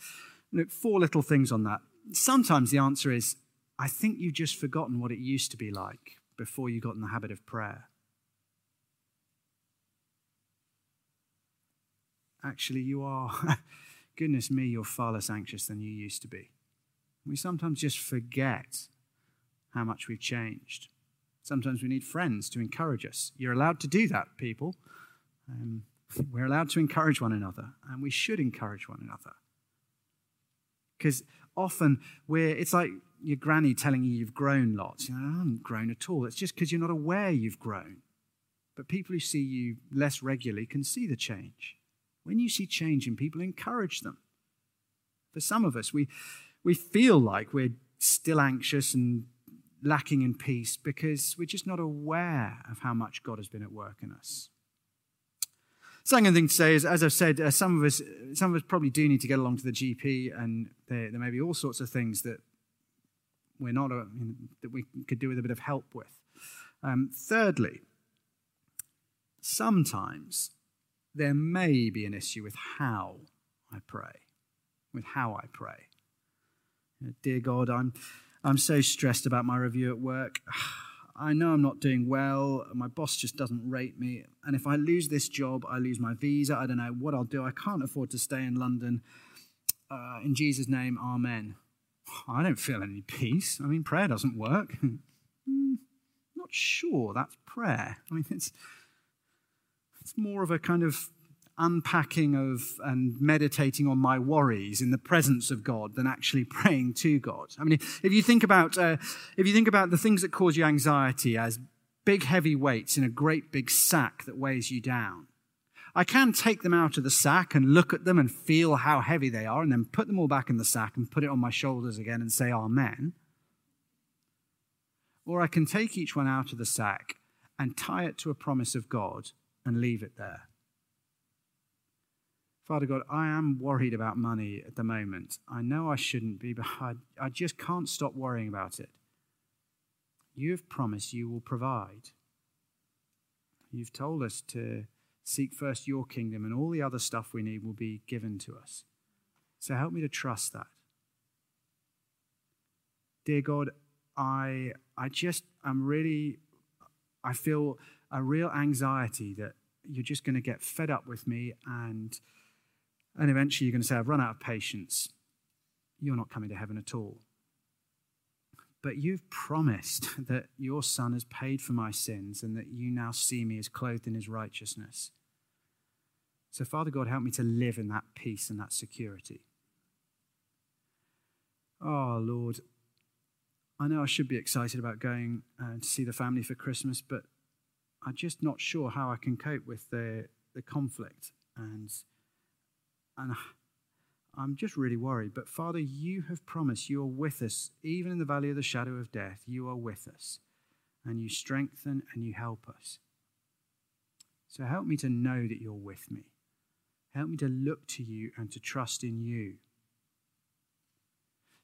look, 0.53 0.70
four 0.70 1.01
little 1.01 1.22
things 1.22 1.51
on 1.51 1.64
that. 1.64 1.81
Sometimes 2.12 2.70
the 2.70 2.79
answer 2.79 3.12
is, 3.12 3.37
I 3.83 3.88
think 3.88 4.21
you've 4.21 4.35
just 4.35 4.61
forgotten 4.61 5.01
what 5.01 5.11
it 5.11 5.18
used 5.18 5.51
to 5.51 5.57
be 5.57 5.73
like 5.73 6.18
before 6.38 6.71
you 6.71 6.81
got 6.81 6.95
in 6.95 7.01
the 7.01 7.09
habit 7.09 7.33
of 7.33 7.45
prayer. 7.45 7.88
Actually, 12.45 12.83
you 12.83 13.03
are, 13.03 13.59
goodness 14.16 14.53
me, 14.53 14.66
you're 14.66 14.85
far 14.85 15.11
less 15.12 15.29
anxious 15.29 15.66
than 15.66 15.81
you 15.81 15.90
used 15.90 16.23
to 16.23 16.29
be. 16.29 16.51
We 17.27 17.35
sometimes 17.35 17.81
just 17.81 17.99
forget 17.99 18.87
how 19.71 19.83
much 19.83 20.07
we've 20.07 20.21
changed. 20.21 20.87
Sometimes 21.42 21.83
we 21.83 21.88
need 21.88 22.05
friends 22.05 22.49
to 22.51 22.61
encourage 22.61 23.05
us. 23.05 23.33
You're 23.37 23.53
allowed 23.53 23.81
to 23.81 23.88
do 23.88 24.07
that, 24.07 24.29
people. 24.37 24.77
Um, 25.51 25.83
we're 26.33 26.47
allowed 26.47 26.71
to 26.71 26.79
encourage 26.79 27.21
one 27.21 27.33
another, 27.33 27.71
and 27.90 28.01
we 28.01 28.11
should 28.11 28.38
encourage 28.38 28.88
one 28.88 29.01
another. 29.03 29.35
Because 30.99 31.25
often 31.57 31.99
we're, 32.29 32.57
it's 32.57 32.73
like 32.73 32.90
your 33.22 33.37
granny 33.37 33.74
telling 33.74 34.04
you 34.04 34.11
you've 34.11 34.35
grown 34.35 34.74
lots. 34.74 35.08
You 35.08 35.14
know, 35.14 35.26
I 35.26 35.38
haven't 35.38 35.62
grown 35.62 35.90
at 35.90 36.08
all. 36.08 36.26
It's 36.26 36.37
just 36.37 36.54
because 36.54 36.72
you're 36.72 36.80
not 36.80 36.90
aware 36.90 37.30
you've 37.30 37.58
grown. 37.58 37.98
But 38.76 38.88
people 38.88 39.12
who 39.12 39.20
see 39.20 39.42
you 39.42 39.76
less 39.92 40.22
regularly 40.22 40.66
can 40.66 40.82
see 40.85 41.06
the 41.06 41.16
change. 41.16 41.76
When 42.24 42.38
you 42.38 42.48
see 42.48 42.66
change 42.66 43.06
in 43.06 43.16
people, 43.16 43.40
encourage 43.40 44.00
them. 44.00 44.18
For 45.32 45.40
some 45.40 45.64
of 45.64 45.76
us, 45.76 45.92
we, 45.92 46.08
we 46.64 46.74
feel 46.74 47.18
like 47.18 47.52
we're 47.52 47.74
still 47.98 48.40
anxious 48.40 48.94
and 48.94 49.26
lacking 49.82 50.22
in 50.22 50.35
peace 50.35 50.76
because 50.76 51.37
we're 51.38 51.44
just 51.44 51.66
not 51.66 51.80
aware 51.80 52.58
of 52.70 52.80
how 52.80 52.94
much 52.94 53.22
God 53.22 53.38
has 53.38 53.48
been 53.48 53.62
at 53.62 53.72
work 53.72 53.96
in 54.02 54.12
us. 54.12 54.48
Second 56.04 56.35
thing 56.35 56.48
to 56.48 56.54
say 56.54 56.74
is, 56.74 56.85
as 56.85 57.04
I've 57.04 57.12
said, 57.12 57.40
uh, 57.40 57.50
some 57.50 57.78
of 57.78 57.85
us, 57.85 58.02
some 58.35 58.52
of 58.52 58.56
us 58.56 58.66
probably 58.66 58.90
do 58.90 59.08
need 59.08 59.20
to 59.20 59.28
get 59.28 59.38
along 59.38 59.58
to 59.58 59.64
the 59.64 59.70
GP, 59.70 60.37
and 60.37 60.70
there, 60.88 61.11
there 61.11 61.20
may 61.20 61.30
be 61.30 61.40
all 61.40 61.54
sorts 61.54 61.80
of 61.80 61.90
things 61.90 62.22
that 62.22 62.40
we're 63.62 63.72
not 63.72 63.92
uh, 63.92 64.05
that 64.62 64.72
we 64.72 64.85
could 65.09 65.18
do 65.18 65.29
with 65.29 65.38
a 65.38 65.42
bit 65.42 65.51
of 65.51 65.61
help 65.61 65.85
with. 65.94 66.18
Um, 66.83 67.11
thirdly, 67.14 67.81
sometimes 69.40 70.51
there 71.14 71.35
may 71.35 71.90
be 71.90 72.05
an 72.05 72.14
issue 72.14 72.42
with 72.42 72.55
how 72.79 73.20
I 73.72 73.79
pray, 73.87 74.20
with 74.92 75.05
how 75.14 75.35
I 75.35 75.46
pray. 75.53 75.88
Dear 77.22 77.40
God, 77.40 77.68
I'm, 77.68 77.92
I'm 78.44 78.59
so 78.59 78.81
stressed 78.81 79.27
about 79.27 79.44
my 79.44 79.57
review 79.57 79.90
at 79.90 80.01
work. 80.01 80.40
I 81.14 81.35
know 81.35 81.53
I'm 81.53 81.62
not 81.62 81.79
doing 81.79 82.09
well. 82.09 82.64
My 82.72 82.88
boss 82.88 83.16
just 83.16 83.37
doesn't 83.37 83.68
rate 83.68 83.98
me. 83.98 84.25
And 84.44 84.57
if 84.57 84.66
I 84.66 84.77
lose 84.77 85.09
this 85.09 85.29
job, 85.29 85.62
I 85.70 85.77
lose 85.77 86.01
my 86.01 86.14
visa. 86.14 86.57
I 86.57 86.66
don't 86.66 86.79
know 86.79 86.94
what 86.98 87.14
I'll 87.14 87.22
do. 87.22 87.44
I 87.44 87.51
can't 87.51 87.85
afford 87.85 88.11
to 88.11 88.18
stay 88.18 88.42
in 88.42 88.55
London. 88.55 89.03
Uh, 89.90 90.20
in 90.25 90.35
Jesus' 90.35 90.68
name, 90.68 90.98
Amen. 90.98 91.57
I 92.29 92.42
don't 92.42 92.57
feel 92.57 92.83
any 92.83 93.03
peace. 93.03 93.61
I 93.62 93.66
mean, 93.66 93.85
prayer 93.85 94.09
doesn't 94.09 94.38
work. 94.38 94.75
Hmm, 95.44 95.75
not 96.37 96.51
sure 96.53 97.12
that's 97.12 97.37
prayer. 97.46 97.96
I 98.09 98.14
mean, 98.14 98.25
it's, 98.31 98.53
it's 100.01 100.14
more 100.16 100.44
of 100.44 100.53
a 100.53 100.59
kind 100.61 100.85
of 100.85 101.11
unpacking 101.59 102.35
of 102.35 102.62
and 102.85 103.20
meditating 103.20 103.87
on 103.87 103.98
my 103.98 104.18
worries 104.18 104.81
in 104.81 104.90
the 104.90 104.98
presence 104.98 105.51
of 105.51 105.62
God 105.62 105.94
than 105.94 106.07
actually 106.07 106.44
praying 106.51 106.94
to 106.94 107.18
God. 107.18 107.48
I 107.59 107.64
mean, 107.64 107.79
if 108.03 108.12
you 108.12 108.22
think 108.22 108.42
about 108.42 108.79
uh, 108.79 108.96
if 109.37 109.46
you 109.46 109.53
think 109.53 109.68
about 109.68 109.90
the 109.90 109.98
things 109.98 110.22
that 110.22 110.31
cause 110.31 110.57
you 110.57 110.64
anxiety 110.64 111.37
as 111.37 111.59
big 112.05 112.25
heavy 112.25 112.57
weights 112.57 112.96
in 112.96 113.05
a 113.05 113.09
great 113.09 113.53
big 113.53 113.70
sack 113.70 114.25
that 114.25 114.37
weighs 114.37 114.70
you 114.70 114.81
down, 114.81 115.27
I 115.94 116.05
can 116.05 116.33
take 116.33 116.62
them 116.62 116.72
out 116.72 116.96
of 116.96 117.05
the 117.05 117.11
sack 117.11 117.55
and 117.55 117.74
look 117.74 117.92
at 117.92 118.05
them 118.05 118.18
and 118.18 118.31
feel 118.31 118.76
how 118.76 119.00
heavy 119.00 119.28
they 119.28 119.44
are, 119.44 119.62
and 119.62 119.70
then 119.70 119.85
put 119.85 120.07
them 120.07 120.18
all 120.18 120.28
back 120.28 120.48
in 120.48 120.57
the 120.57 120.64
sack 120.64 120.96
and 120.96 121.11
put 121.11 121.22
it 121.22 121.28
on 121.31 121.38
my 121.38 121.50
shoulders 121.50 121.98
again 121.98 122.20
and 122.20 122.33
say 122.33 122.50
Amen. 122.50 123.12
Or 125.26 125.42
I 125.42 125.46
can 125.46 125.66
take 125.66 125.96
each 125.96 126.16
one 126.16 126.26
out 126.26 126.52
of 126.52 126.59
the 126.59 126.66
sack 126.66 127.16
and 127.59 127.76
tie 127.76 128.05
it 128.05 128.18
to 128.18 128.31
a 128.31 128.35
promise 128.35 128.74
of 128.74 128.88
God 128.88 129.31
and 129.64 129.81
leave 129.81 130.02
it 130.02 130.16
there. 130.16 130.48
Father 132.66 132.87
God, 132.87 133.02
I 133.11 133.26
am 133.28 133.59
worried 133.61 133.92
about 133.92 134.16
money 134.16 134.62
at 134.66 134.76
the 134.76 134.85
moment. 134.85 135.38
I 135.48 135.62
know 135.62 135.90
I 135.90 135.96
shouldn't 135.96 136.40
be, 136.40 136.55
but 136.55 136.64
I, 136.81 137.28
just 137.28 137.59
can't 137.59 137.88
stop 137.88 138.14
worrying 138.14 138.48
about 138.48 138.78
it. 138.78 138.88
You 140.35 140.52
have 140.52 140.68
promised 140.68 141.12
you 141.12 141.28
will 141.28 141.40
provide. 141.40 142.11
You've 143.70 143.92
told 143.92 144.22
us 144.22 144.42
to 144.48 144.85
seek 145.24 145.54
first 145.54 145.87
your 145.87 146.04
kingdom, 146.04 146.44
and 146.44 146.54
all 146.54 146.70
the 146.70 146.82
other 146.82 146.98
stuff 146.98 147.30
we 147.32 147.42
need 147.42 147.64
will 147.64 147.72
be 147.72 148.02
given 148.06 148.38
to 148.40 148.56
us. 148.56 148.85
So 149.58 149.74
help 149.74 149.92
me 149.92 150.00
to 150.00 150.08
trust 150.08 150.52
that. 150.52 150.66
Dear 153.24 153.40
God, 153.40 153.70
I, 154.16 154.72
I 154.98 155.08
just, 155.08 155.44
I'm 155.64 155.85
really, 155.87 156.38
I 157.22 157.32
feel 157.32 157.78
a 158.11 158.22
real 158.22 158.48
anxiety 158.48 159.35
that 159.35 159.52
you're 159.88 160.02
just 160.02 160.24
going 160.24 160.35
to 160.35 160.40
get 160.40 160.62
fed 160.62 160.90
up 160.90 161.06
with 161.06 161.26
me 161.26 161.54
and 161.66 162.20
and 163.18 163.30
eventually 163.30 163.66
you're 163.66 163.72
going 163.72 163.82
to 163.82 163.87
say, 163.87 163.96
I've 163.96 164.08
run 164.08 164.20
out 164.20 164.30
of 164.30 164.40
patience. 164.40 165.08
You're 166.00 166.16
not 166.16 166.30
coming 166.30 166.48
to 166.48 166.54
heaven 166.54 166.78
at 166.78 166.94
all. 166.94 167.18
But 168.83 168.97
you've 168.97 169.29
promised 169.31 170.09
that 170.27 170.47
your 170.59 170.83
Son 170.83 171.12
has 171.12 171.25
paid 171.25 171.61
for 171.61 171.73
my 171.73 171.90
sins 171.90 172.42
and 172.42 172.57
that 172.57 172.68
you 172.68 172.90
now 172.90 173.12
see 173.12 173.45
me 173.45 173.59
as 173.59 173.68
clothed 173.68 174.07
in 174.07 174.14
his 174.14 174.29
righteousness. 174.29 175.11
So, 176.51 176.64
Father 176.64 176.90
God, 176.90 177.09
help 177.09 177.23
me 177.23 177.31
to 177.33 177.42
live 177.42 177.79
in 177.79 177.88
that 177.88 178.05
peace 178.14 178.51
and 178.51 178.61
that 178.61 178.73
security. 178.73 179.40
Oh, 181.83 182.21
Lord, 182.23 182.61
I 183.81 183.88
know 183.88 184.03
I 184.03 184.07
should 184.07 184.29
be 184.29 184.37
excited 184.37 184.79
about 184.79 184.99
going 184.99 185.42
uh, 185.61 185.79
to 185.81 185.87
see 185.87 186.05
the 186.05 186.12
family 186.12 186.42
for 186.42 186.55
Christmas, 186.55 187.03
but 187.03 187.23
I'm 188.07 188.14
just 188.14 188.42
not 188.42 188.61
sure 188.61 188.90
how 188.90 189.11
I 189.11 189.16
can 189.16 189.37
cope 189.37 189.66
with 189.66 189.88
the, 189.90 190.27
the 190.55 190.62
conflict 190.62 191.33
and 191.57 191.90
and 193.18 193.35
I'm 194.37 194.57
just 194.57 194.77
really 194.77 194.97
worried. 194.97 195.33
But 195.35 195.49
Father, 195.49 195.79
you 195.79 196.25
have 196.29 196.45
promised 196.47 196.88
you 196.88 197.03
are 197.03 197.07
with 197.07 197.42
us, 197.42 197.71
even 197.83 198.12
in 198.12 198.18
the 198.18 198.25
valley 198.25 198.51
of 198.51 198.57
the 198.57 198.62
shadow 198.62 198.92
of 198.92 199.12
death. 199.12 199.42
You 199.47 199.68
are 199.68 199.77
with 199.77 200.09
us, 200.12 200.38
and 201.05 201.21
you 201.21 201.29
strengthen 201.29 202.03
and 202.14 202.25
you 202.25 202.33
help 202.33 202.66
us. 202.68 202.99
So 204.49 204.64
help 204.64 204.87
me 204.87 204.97
to 204.99 205.09
know 205.09 205.47
that 205.49 205.61
you're 205.61 205.73
with 205.73 206.11
me. 206.11 206.25
Help 207.14 207.29
me 207.29 207.37
to 207.38 207.49
look 207.49 207.87
to 207.88 208.03
you 208.03 208.31
and 208.37 208.51
to 208.53 208.61
trust 208.61 209.05
in 209.05 209.23
you. 209.23 209.55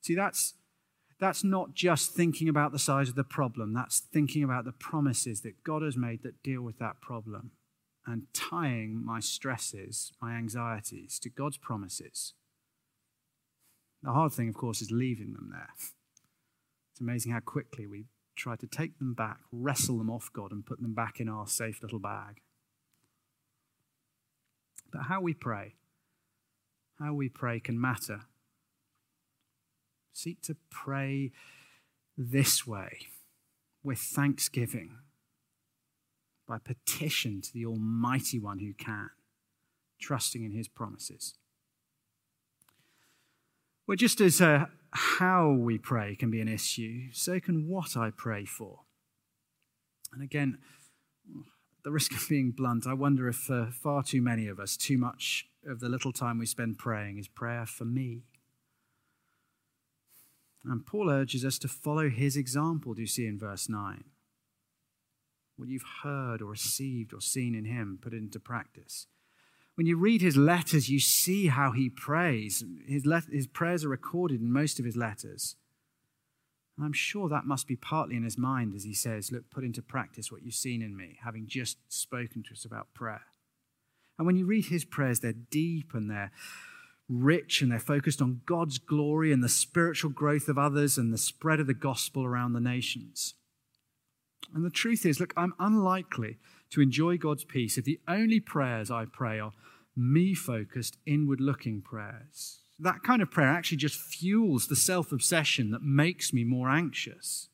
See, 0.02 0.14
that's, 0.14 0.54
that's 1.18 1.42
not 1.42 1.74
just 1.74 2.12
thinking 2.12 2.48
about 2.48 2.72
the 2.72 2.78
size 2.78 3.08
of 3.08 3.14
the 3.14 3.24
problem, 3.24 3.72
that's 3.72 4.00
thinking 4.00 4.42
about 4.42 4.64
the 4.64 4.72
promises 4.72 5.40
that 5.40 5.64
God 5.64 5.82
has 5.82 5.96
made 5.96 6.22
that 6.22 6.42
deal 6.42 6.62
with 6.62 6.78
that 6.78 7.00
problem 7.00 7.52
and 8.06 8.26
tying 8.32 9.04
my 9.04 9.20
stresses, 9.20 10.12
my 10.20 10.32
anxieties 10.32 11.18
to 11.18 11.28
God's 11.28 11.58
promises. 11.58 12.34
The 14.02 14.12
hard 14.12 14.32
thing, 14.32 14.48
of 14.48 14.54
course, 14.54 14.80
is 14.80 14.90
leaving 14.90 15.32
them 15.32 15.50
there. 15.50 15.68
It's 16.92 17.00
amazing 17.00 17.32
how 17.32 17.40
quickly 17.40 17.86
we 17.86 18.06
try 18.36 18.56
to 18.56 18.66
take 18.66 18.98
them 18.98 19.14
back, 19.14 19.38
wrestle 19.50 19.98
them 19.98 20.10
off 20.10 20.30
God, 20.32 20.52
and 20.52 20.64
put 20.64 20.80
them 20.80 20.94
back 20.94 21.20
in 21.20 21.28
our 21.28 21.46
safe 21.46 21.82
little 21.82 21.98
bag. 21.98 22.40
But 24.92 25.02
how 25.02 25.20
we 25.20 25.34
pray, 25.34 25.74
how 26.98 27.12
we 27.12 27.28
pray 27.28 27.60
can 27.60 27.80
matter. 27.80 28.22
Seek 30.12 30.40
to 30.42 30.56
pray 30.70 31.32
this 32.16 32.66
way 32.66 33.08
with 33.82 33.98
thanksgiving 33.98 34.98
by 36.46 36.58
petition 36.58 37.40
to 37.42 37.52
the 37.52 37.66
Almighty 37.66 38.38
One 38.38 38.58
who 38.60 38.72
can, 38.72 39.10
trusting 40.00 40.42
in 40.42 40.52
his 40.52 40.66
promises. 40.66 41.34
Well, 43.88 43.96
just 43.96 44.20
as 44.20 44.42
uh, 44.42 44.66
how 44.92 45.50
we 45.50 45.78
pray 45.78 46.14
can 46.14 46.30
be 46.30 46.42
an 46.42 46.48
issue, 46.48 47.08
so 47.10 47.40
can 47.40 47.66
what 47.66 47.96
I 47.96 48.10
pray 48.10 48.44
for. 48.44 48.80
And 50.12 50.22
again, 50.22 50.58
the 51.84 51.90
risk 51.90 52.12
of 52.12 52.28
being 52.28 52.50
blunt, 52.50 52.86
I 52.86 52.92
wonder 52.92 53.28
if 53.28 53.50
uh, 53.50 53.66
far 53.72 54.02
too 54.02 54.20
many 54.20 54.46
of 54.46 54.60
us, 54.60 54.76
too 54.76 54.98
much 54.98 55.46
of 55.66 55.80
the 55.80 55.88
little 55.88 56.12
time 56.12 56.38
we 56.38 56.44
spend 56.44 56.78
praying 56.78 57.18
is 57.18 57.28
prayer 57.28 57.64
for 57.64 57.86
me. 57.86 58.24
And 60.64 60.84
Paul 60.84 61.08
urges 61.08 61.42
us 61.42 61.58
to 61.60 61.68
follow 61.68 62.10
his 62.10 62.36
example, 62.36 62.92
do 62.92 63.00
you 63.00 63.06
see 63.06 63.26
in 63.26 63.38
verse 63.38 63.70
9? 63.70 64.04
what 65.58 65.68
you've 65.68 65.82
heard 66.04 66.40
or 66.40 66.46
received 66.46 67.12
or 67.12 67.20
seen 67.20 67.54
in 67.54 67.64
him, 67.64 67.98
put 68.00 68.14
it 68.14 68.18
into 68.18 68.38
practice. 68.38 69.08
When 69.78 69.86
you 69.86 69.96
read 69.96 70.22
his 70.22 70.36
letters, 70.36 70.90
you 70.90 70.98
see 70.98 71.46
how 71.46 71.70
he 71.70 71.88
prays. 71.88 72.64
His, 72.84 73.06
let- 73.06 73.30
his 73.30 73.46
prayers 73.46 73.84
are 73.84 73.88
recorded 73.88 74.40
in 74.40 74.52
most 74.52 74.80
of 74.80 74.84
his 74.84 74.96
letters. 74.96 75.54
And 76.76 76.84
I'm 76.84 76.92
sure 76.92 77.28
that 77.28 77.46
must 77.46 77.68
be 77.68 77.76
partly 77.76 78.16
in 78.16 78.24
his 78.24 78.36
mind 78.36 78.74
as 78.74 78.82
he 78.82 78.92
says, 78.92 79.30
Look, 79.30 79.48
put 79.52 79.62
into 79.62 79.80
practice 79.80 80.32
what 80.32 80.42
you've 80.42 80.54
seen 80.54 80.82
in 80.82 80.96
me, 80.96 81.18
having 81.22 81.46
just 81.46 81.76
spoken 81.86 82.42
to 82.42 82.54
us 82.54 82.64
about 82.64 82.92
prayer. 82.92 83.22
And 84.18 84.26
when 84.26 84.34
you 84.34 84.46
read 84.46 84.64
his 84.64 84.84
prayers, 84.84 85.20
they're 85.20 85.32
deep 85.32 85.94
and 85.94 86.10
they're 86.10 86.32
rich 87.08 87.62
and 87.62 87.70
they're 87.70 87.78
focused 87.78 88.20
on 88.20 88.40
God's 88.46 88.78
glory 88.78 89.32
and 89.32 89.44
the 89.44 89.48
spiritual 89.48 90.10
growth 90.10 90.48
of 90.48 90.58
others 90.58 90.98
and 90.98 91.12
the 91.12 91.18
spread 91.18 91.60
of 91.60 91.68
the 91.68 91.72
gospel 91.72 92.24
around 92.24 92.52
the 92.52 92.60
nations. 92.60 93.34
And 94.52 94.64
the 94.64 94.70
truth 94.70 95.06
is, 95.06 95.20
look, 95.20 95.32
I'm 95.36 95.54
unlikely 95.60 96.38
to 96.70 96.80
enjoy 96.80 97.16
God's 97.16 97.44
peace 97.44 97.78
if 97.78 97.84
the 97.84 98.00
only 98.08 98.40
prayers 98.40 98.90
I 98.90 99.04
pray 99.04 99.38
are 99.38 99.52
me 99.98 100.34
focused, 100.34 100.96
inward 101.04 101.40
looking 101.40 101.82
prayers. 101.82 102.60
That 102.78 103.02
kind 103.02 103.20
of 103.20 103.30
prayer 103.30 103.48
actually 103.48 103.78
just 103.78 104.00
fuels 104.00 104.68
the 104.68 104.76
self 104.76 105.10
obsession 105.10 105.72
that 105.72 105.82
makes 105.82 106.32
me 106.32 106.44
more 106.44 106.70
anxious. 106.70 107.48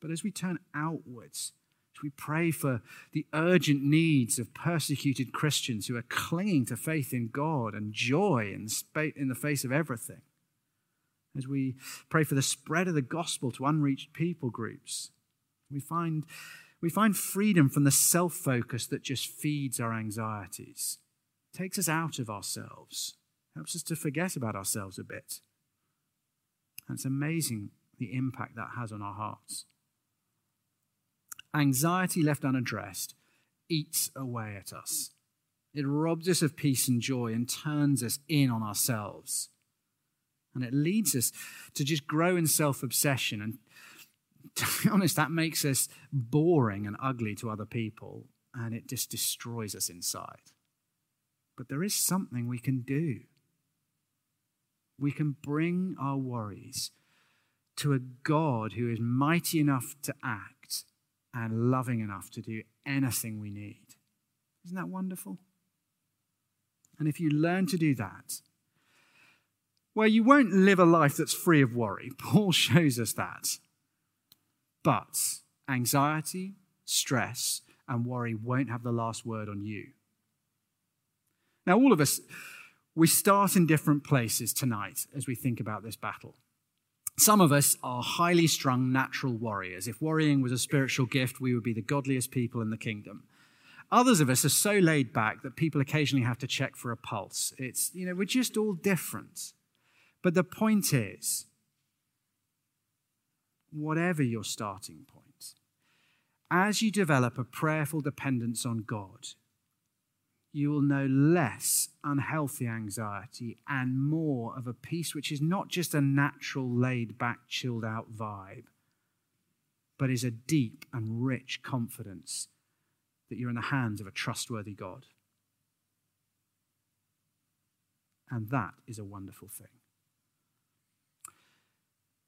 But 0.00 0.10
as 0.10 0.22
we 0.22 0.30
turn 0.30 0.60
outwards, 0.74 1.52
as 1.96 2.02
we 2.02 2.10
pray 2.10 2.50
for 2.50 2.80
the 3.12 3.26
urgent 3.34 3.82
needs 3.82 4.38
of 4.38 4.54
persecuted 4.54 5.32
Christians 5.32 5.86
who 5.86 5.96
are 5.96 6.04
clinging 6.08 6.66
to 6.66 6.76
faith 6.76 7.12
in 7.12 7.28
God 7.32 7.74
and 7.74 7.92
joy 7.92 8.52
in 8.52 9.28
the 9.28 9.34
face 9.34 9.64
of 9.64 9.72
everything, 9.72 10.22
as 11.36 11.48
we 11.48 11.76
pray 12.08 12.24
for 12.24 12.34
the 12.34 12.42
spread 12.42 12.88
of 12.88 12.94
the 12.94 13.02
gospel 13.02 13.50
to 13.52 13.66
unreached 13.66 14.12
people 14.12 14.50
groups, 14.50 15.10
we 15.70 15.80
find 15.80 16.24
we 16.82 16.90
find 16.90 17.16
freedom 17.16 17.68
from 17.68 17.84
the 17.84 17.90
self 17.92 18.34
focus 18.34 18.86
that 18.88 19.02
just 19.02 19.28
feeds 19.28 19.78
our 19.78 19.94
anxieties, 19.94 20.98
takes 21.54 21.78
us 21.78 21.88
out 21.88 22.18
of 22.18 22.28
ourselves, 22.28 23.14
helps 23.54 23.76
us 23.76 23.84
to 23.84 23.96
forget 23.96 24.36
about 24.36 24.56
ourselves 24.56 24.98
a 24.98 25.04
bit. 25.04 25.40
And 26.88 26.96
it's 26.96 27.04
amazing 27.04 27.70
the 27.98 28.12
impact 28.14 28.56
that 28.56 28.70
has 28.76 28.90
on 28.90 29.00
our 29.00 29.14
hearts. 29.14 29.66
Anxiety 31.54 32.22
left 32.22 32.44
unaddressed 32.44 33.14
eats 33.68 34.10
away 34.16 34.56
at 34.58 34.72
us. 34.72 35.10
It 35.72 35.86
robs 35.86 36.28
us 36.28 36.42
of 36.42 36.56
peace 36.56 36.88
and 36.88 37.00
joy 37.00 37.32
and 37.32 37.48
turns 37.48 38.02
us 38.02 38.18
in 38.28 38.50
on 38.50 38.62
ourselves. 38.62 39.50
And 40.54 40.64
it 40.64 40.74
leads 40.74 41.14
us 41.14 41.32
to 41.74 41.84
just 41.84 42.06
grow 42.06 42.36
in 42.36 42.46
self 42.46 42.82
obsession 42.82 43.40
and 43.40 43.58
to 44.56 44.66
be 44.82 44.88
honest, 44.88 45.16
that 45.16 45.30
makes 45.30 45.64
us 45.64 45.88
boring 46.12 46.86
and 46.86 46.96
ugly 47.02 47.34
to 47.36 47.50
other 47.50 47.66
people, 47.66 48.26
and 48.54 48.74
it 48.74 48.88
just 48.88 49.10
destroys 49.10 49.74
us 49.74 49.88
inside. 49.88 50.50
But 51.56 51.68
there 51.68 51.82
is 51.82 51.94
something 51.94 52.48
we 52.48 52.58
can 52.58 52.80
do. 52.80 53.20
We 54.98 55.12
can 55.12 55.36
bring 55.42 55.96
our 56.00 56.16
worries 56.16 56.90
to 57.76 57.92
a 57.92 57.98
God 57.98 58.74
who 58.74 58.90
is 58.90 59.00
mighty 59.00 59.58
enough 59.60 59.94
to 60.02 60.14
act 60.22 60.84
and 61.34 61.70
loving 61.70 62.00
enough 62.00 62.30
to 62.30 62.42
do 62.42 62.62
anything 62.86 63.40
we 63.40 63.50
need. 63.50 63.86
Isn't 64.64 64.76
that 64.76 64.88
wonderful? 64.88 65.38
And 66.98 67.08
if 67.08 67.18
you 67.18 67.30
learn 67.30 67.66
to 67.66 67.76
do 67.76 67.94
that, 67.96 68.40
well, 69.94 70.08
you 70.08 70.22
won't 70.22 70.52
live 70.52 70.78
a 70.78 70.84
life 70.84 71.16
that's 71.16 71.34
free 71.34 71.62
of 71.62 71.74
worry. 71.74 72.10
Paul 72.18 72.52
shows 72.52 72.98
us 72.98 73.12
that. 73.14 73.58
But 74.82 75.18
anxiety, 75.68 76.54
stress, 76.84 77.62
and 77.88 78.06
worry 78.06 78.34
won't 78.34 78.70
have 78.70 78.82
the 78.82 78.92
last 78.92 79.24
word 79.24 79.48
on 79.48 79.62
you. 79.62 79.88
Now, 81.66 81.76
all 81.78 81.92
of 81.92 82.00
us, 82.00 82.20
we 82.94 83.06
start 83.06 83.56
in 83.56 83.66
different 83.66 84.04
places 84.04 84.52
tonight 84.52 85.06
as 85.14 85.26
we 85.26 85.34
think 85.34 85.60
about 85.60 85.82
this 85.82 85.96
battle. 85.96 86.34
Some 87.18 87.40
of 87.40 87.52
us 87.52 87.76
are 87.82 88.02
highly 88.02 88.46
strung 88.46 88.90
natural 88.90 89.34
warriors. 89.34 89.86
If 89.86 90.00
worrying 90.00 90.40
was 90.40 90.52
a 90.52 90.58
spiritual 90.58 91.06
gift, 91.06 91.40
we 91.40 91.54
would 91.54 91.62
be 91.62 91.74
the 91.74 91.82
godliest 91.82 92.30
people 92.30 92.60
in 92.60 92.70
the 92.70 92.76
kingdom. 92.76 93.24
Others 93.90 94.20
of 94.20 94.30
us 94.30 94.44
are 94.44 94.50
so 94.50 94.72
laid 94.78 95.12
back 95.12 95.42
that 95.42 95.54
people 95.54 95.80
occasionally 95.80 96.24
have 96.24 96.38
to 96.38 96.46
check 96.46 96.74
for 96.76 96.90
a 96.90 96.96
pulse. 96.96 97.52
It's, 97.58 97.90
you 97.94 98.06
know, 98.06 98.14
we're 98.14 98.24
just 98.24 98.56
all 98.56 98.72
different. 98.72 99.52
But 100.22 100.32
the 100.32 100.44
point 100.44 100.94
is, 100.94 101.46
whatever 103.72 104.22
your 104.22 104.44
starting 104.44 105.06
point, 105.06 105.54
as 106.50 106.82
you 106.82 106.90
develop 106.90 107.38
a 107.38 107.44
prayerful 107.44 108.02
dependence 108.02 108.66
on 108.66 108.84
God, 108.86 109.28
you 110.52 110.70
will 110.70 110.82
know 110.82 111.06
less 111.06 111.88
unhealthy 112.04 112.66
anxiety 112.66 113.56
and 113.66 113.98
more 113.98 114.54
of 114.56 114.66
a 114.66 114.74
peace 114.74 115.14
which 115.14 115.32
is 115.32 115.40
not 115.40 115.68
just 115.68 115.94
a 115.94 116.00
natural, 116.00 116.68
laid 116.68 117.16
back, 117.16 117.38
chilled 117.48 117.84
out 117.84 118.14
vibe, 118.14 118.64
but 119.98 120.10
is 120.10 120.24
a 120.24 120.30
deep 120.30 120.84
and 120.92 121.24
rich 121.24 121.60
confidence 121.62 122.48
that 123.30 123.38
you're 123.38 123.48
in 123.48 123.56
the 123.56 123.62
hands 123.62 124.00
of 124.00 124.06
a 124.06 124.10
trustworthy 124.10 124.74
God. 124.74 125.06
And 128.30 128.48
that 128.50 128.74
is 128.86 128.98
a 128.98 129.04
wonderful 129.04 129.48
thing. 129.48 129.68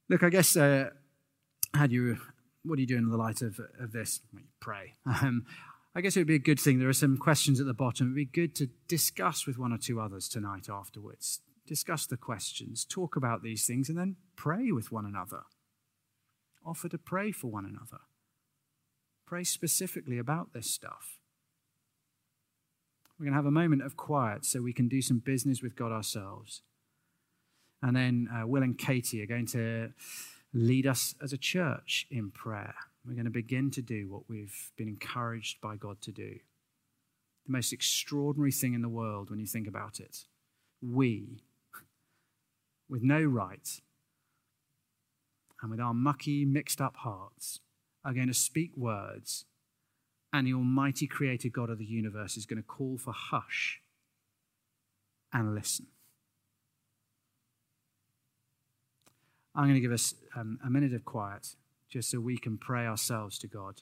Look, 0.09 0.22
I 0.22 0.30
guess 0.30 0.57
uh, 0.57 0.90
how 1.74 1.87
do 1.87 1.94
you, 1.94 2.18
what 2.64 2.76
do 2.76 2.82
you 2.82 2.87
do 2.87 2.96
in 2.96 3.10
the 3.10 3.16
light 3.16 3.42
of, 3.42 3.60
of 3.78 3.92
this? 3.92 4.20
pray. 4.60 4.94
Um, 5.06 5.44
I 5.96 6.00
guess 6.00 6.16
it 6.16 6.20
would 6.20 6.26
be 6.26 6.34
a 6.34 6.40
good 6.40 6.58
thing. 6.58 6.80
There 6.80 6.88
are 6.88 6.92
some 6.92 7.16
questions 7.16 7.60
at 7.60 7.66
the 7.66 7.74
bottom. 7.74 8.06
It 8.06 8.10
would 8.10 8.16
be 8.16 8.24
good 8.24 8.54
to 8.56 8.68
discuss 8.88 9.46
with 9.46 9.58
one 9.58 9.72
or 9.72 9.78
two 9.78 10.00
others 10.00 10.28
tonight 10.28 10.68
afterwards. 10.68 11.40
Discuss 11.66 12.06
the 12.06 12.16
questions, 12.16 12.84
talk 12.84 13.14
about 13.14 13.42
these 13.42 13.64
things, 13.64 13.88
and 13.88 13.96
then 13.96 14.16
pray 14.37 14.72
with 14.72 14.90
one 14.90 15.06
another. 15.06 15.42
Offer 16.66 16.88
to 16.90 16.98
pray 16.98 17.30
for 17.30 17.48
one 17.48 17.64
another. 17.64 18.02
Pray 19.26 19.44
specifically 19.44 20.18
about 20.18 20.52
this 20.52 20.68
stuff. 20.68 21.18
We're 23.18 23.26
going 23.26 23.32
to 23.32 23.38
have 23.38 23.46
a 23.46 23.50
moment 23.50 23.82
of 23.82 23.96
quiet 23.96 24.44
so 24.44 24.60
we 24.60 24.72
can 24.72 24.88
do 24.88 25.00
some 25.00 25.20
business 25.20 25.62
with 25.62 25.76
God 25.76 25.92
ourselves. 25.92 26.62
And 27.80 27.94
then 27.94 28.28
uh, 28.34 28.46
Will 28.46 28.62
and 28.62 28.76
Katie 28.76 29.22
are 29.22 29.26
going 29.26 29.46
to 29.48 29.92
lead 30.54 30.86
us 30.86 31.14
as 31.20 31.32
a 31.32 31.38
church 31.38 32.06
in 32.10 32.30
prayer. 32.30 32.74
We're 33.04 33.14
going 33.14 33.24
to 33.24 33.30
begin 33.30 33.70
to 33.72 33.82
do 33.82 34.08
what 34.08 34.22
we've 34.28 34.70
been 34.76 34.88
encouraged 34.88 35.60
by 35.60 35.76
God 35.76 36.00
to 36.02 36.12
do. 36.12 36.38
The 37.44 37.52
most 37.52 37.72
extraordinary 37.72 38.52
thing 38.52 38.72
in 38.72 38.80
the 38.80 38.88
world 38.88 39.28
when 39.28 39.40
you 39.40 39.46
think 39.46 39.66
about 39.66 40.00
it. 40.00 40.24
We, 40.80 41.42
with 42.88 43.02
no 43.02 43.22
right, 43.22 43.68
and 45.60 45.70
with 45.70 45.80
our 45.80 45.92
mucky, 45.92 46.44
mixed 46.44 46.80
up 46.80 46.96
hearts, 46.98 47.60
are 48.04 48.14
going 48.14 48.28
to 48.28 48.34
speak 48.34 48.76
words, 48.76 49.44
and 50.32 50.46
the 50.46 50.54
Almighty 50.54 51.06
Creator 51.06 51.48
God 51.48 51.70
of 51.70 51.78
the 51.78 51.84
universe 51.84 52.36
is 52.36 52.46
going 52.46 52.62
to 52.62 52.66
call 52.66 52.96
for 52.96 53.12
hush 53.12 53.80
and 55.32 55.54
listen. 55.54 55.86
I'm 59.54 59.64
going 59.64 59.74
to 59.74 59.80
give 59.80 59.92
us 59.92 60.14
um, 60.36 60.58
a 60.64 60.70
minute 60.70 60.92
of 60.92 61.04
quiet 61.04 61.54
just 61.88 62.10
so 62.10 62.20
we 62.20 62.36
can 62.36 62.58
pray 62.58 62.86
ourselves 62.86 63.38
to 63.38 63.46
God. 63.46 63.72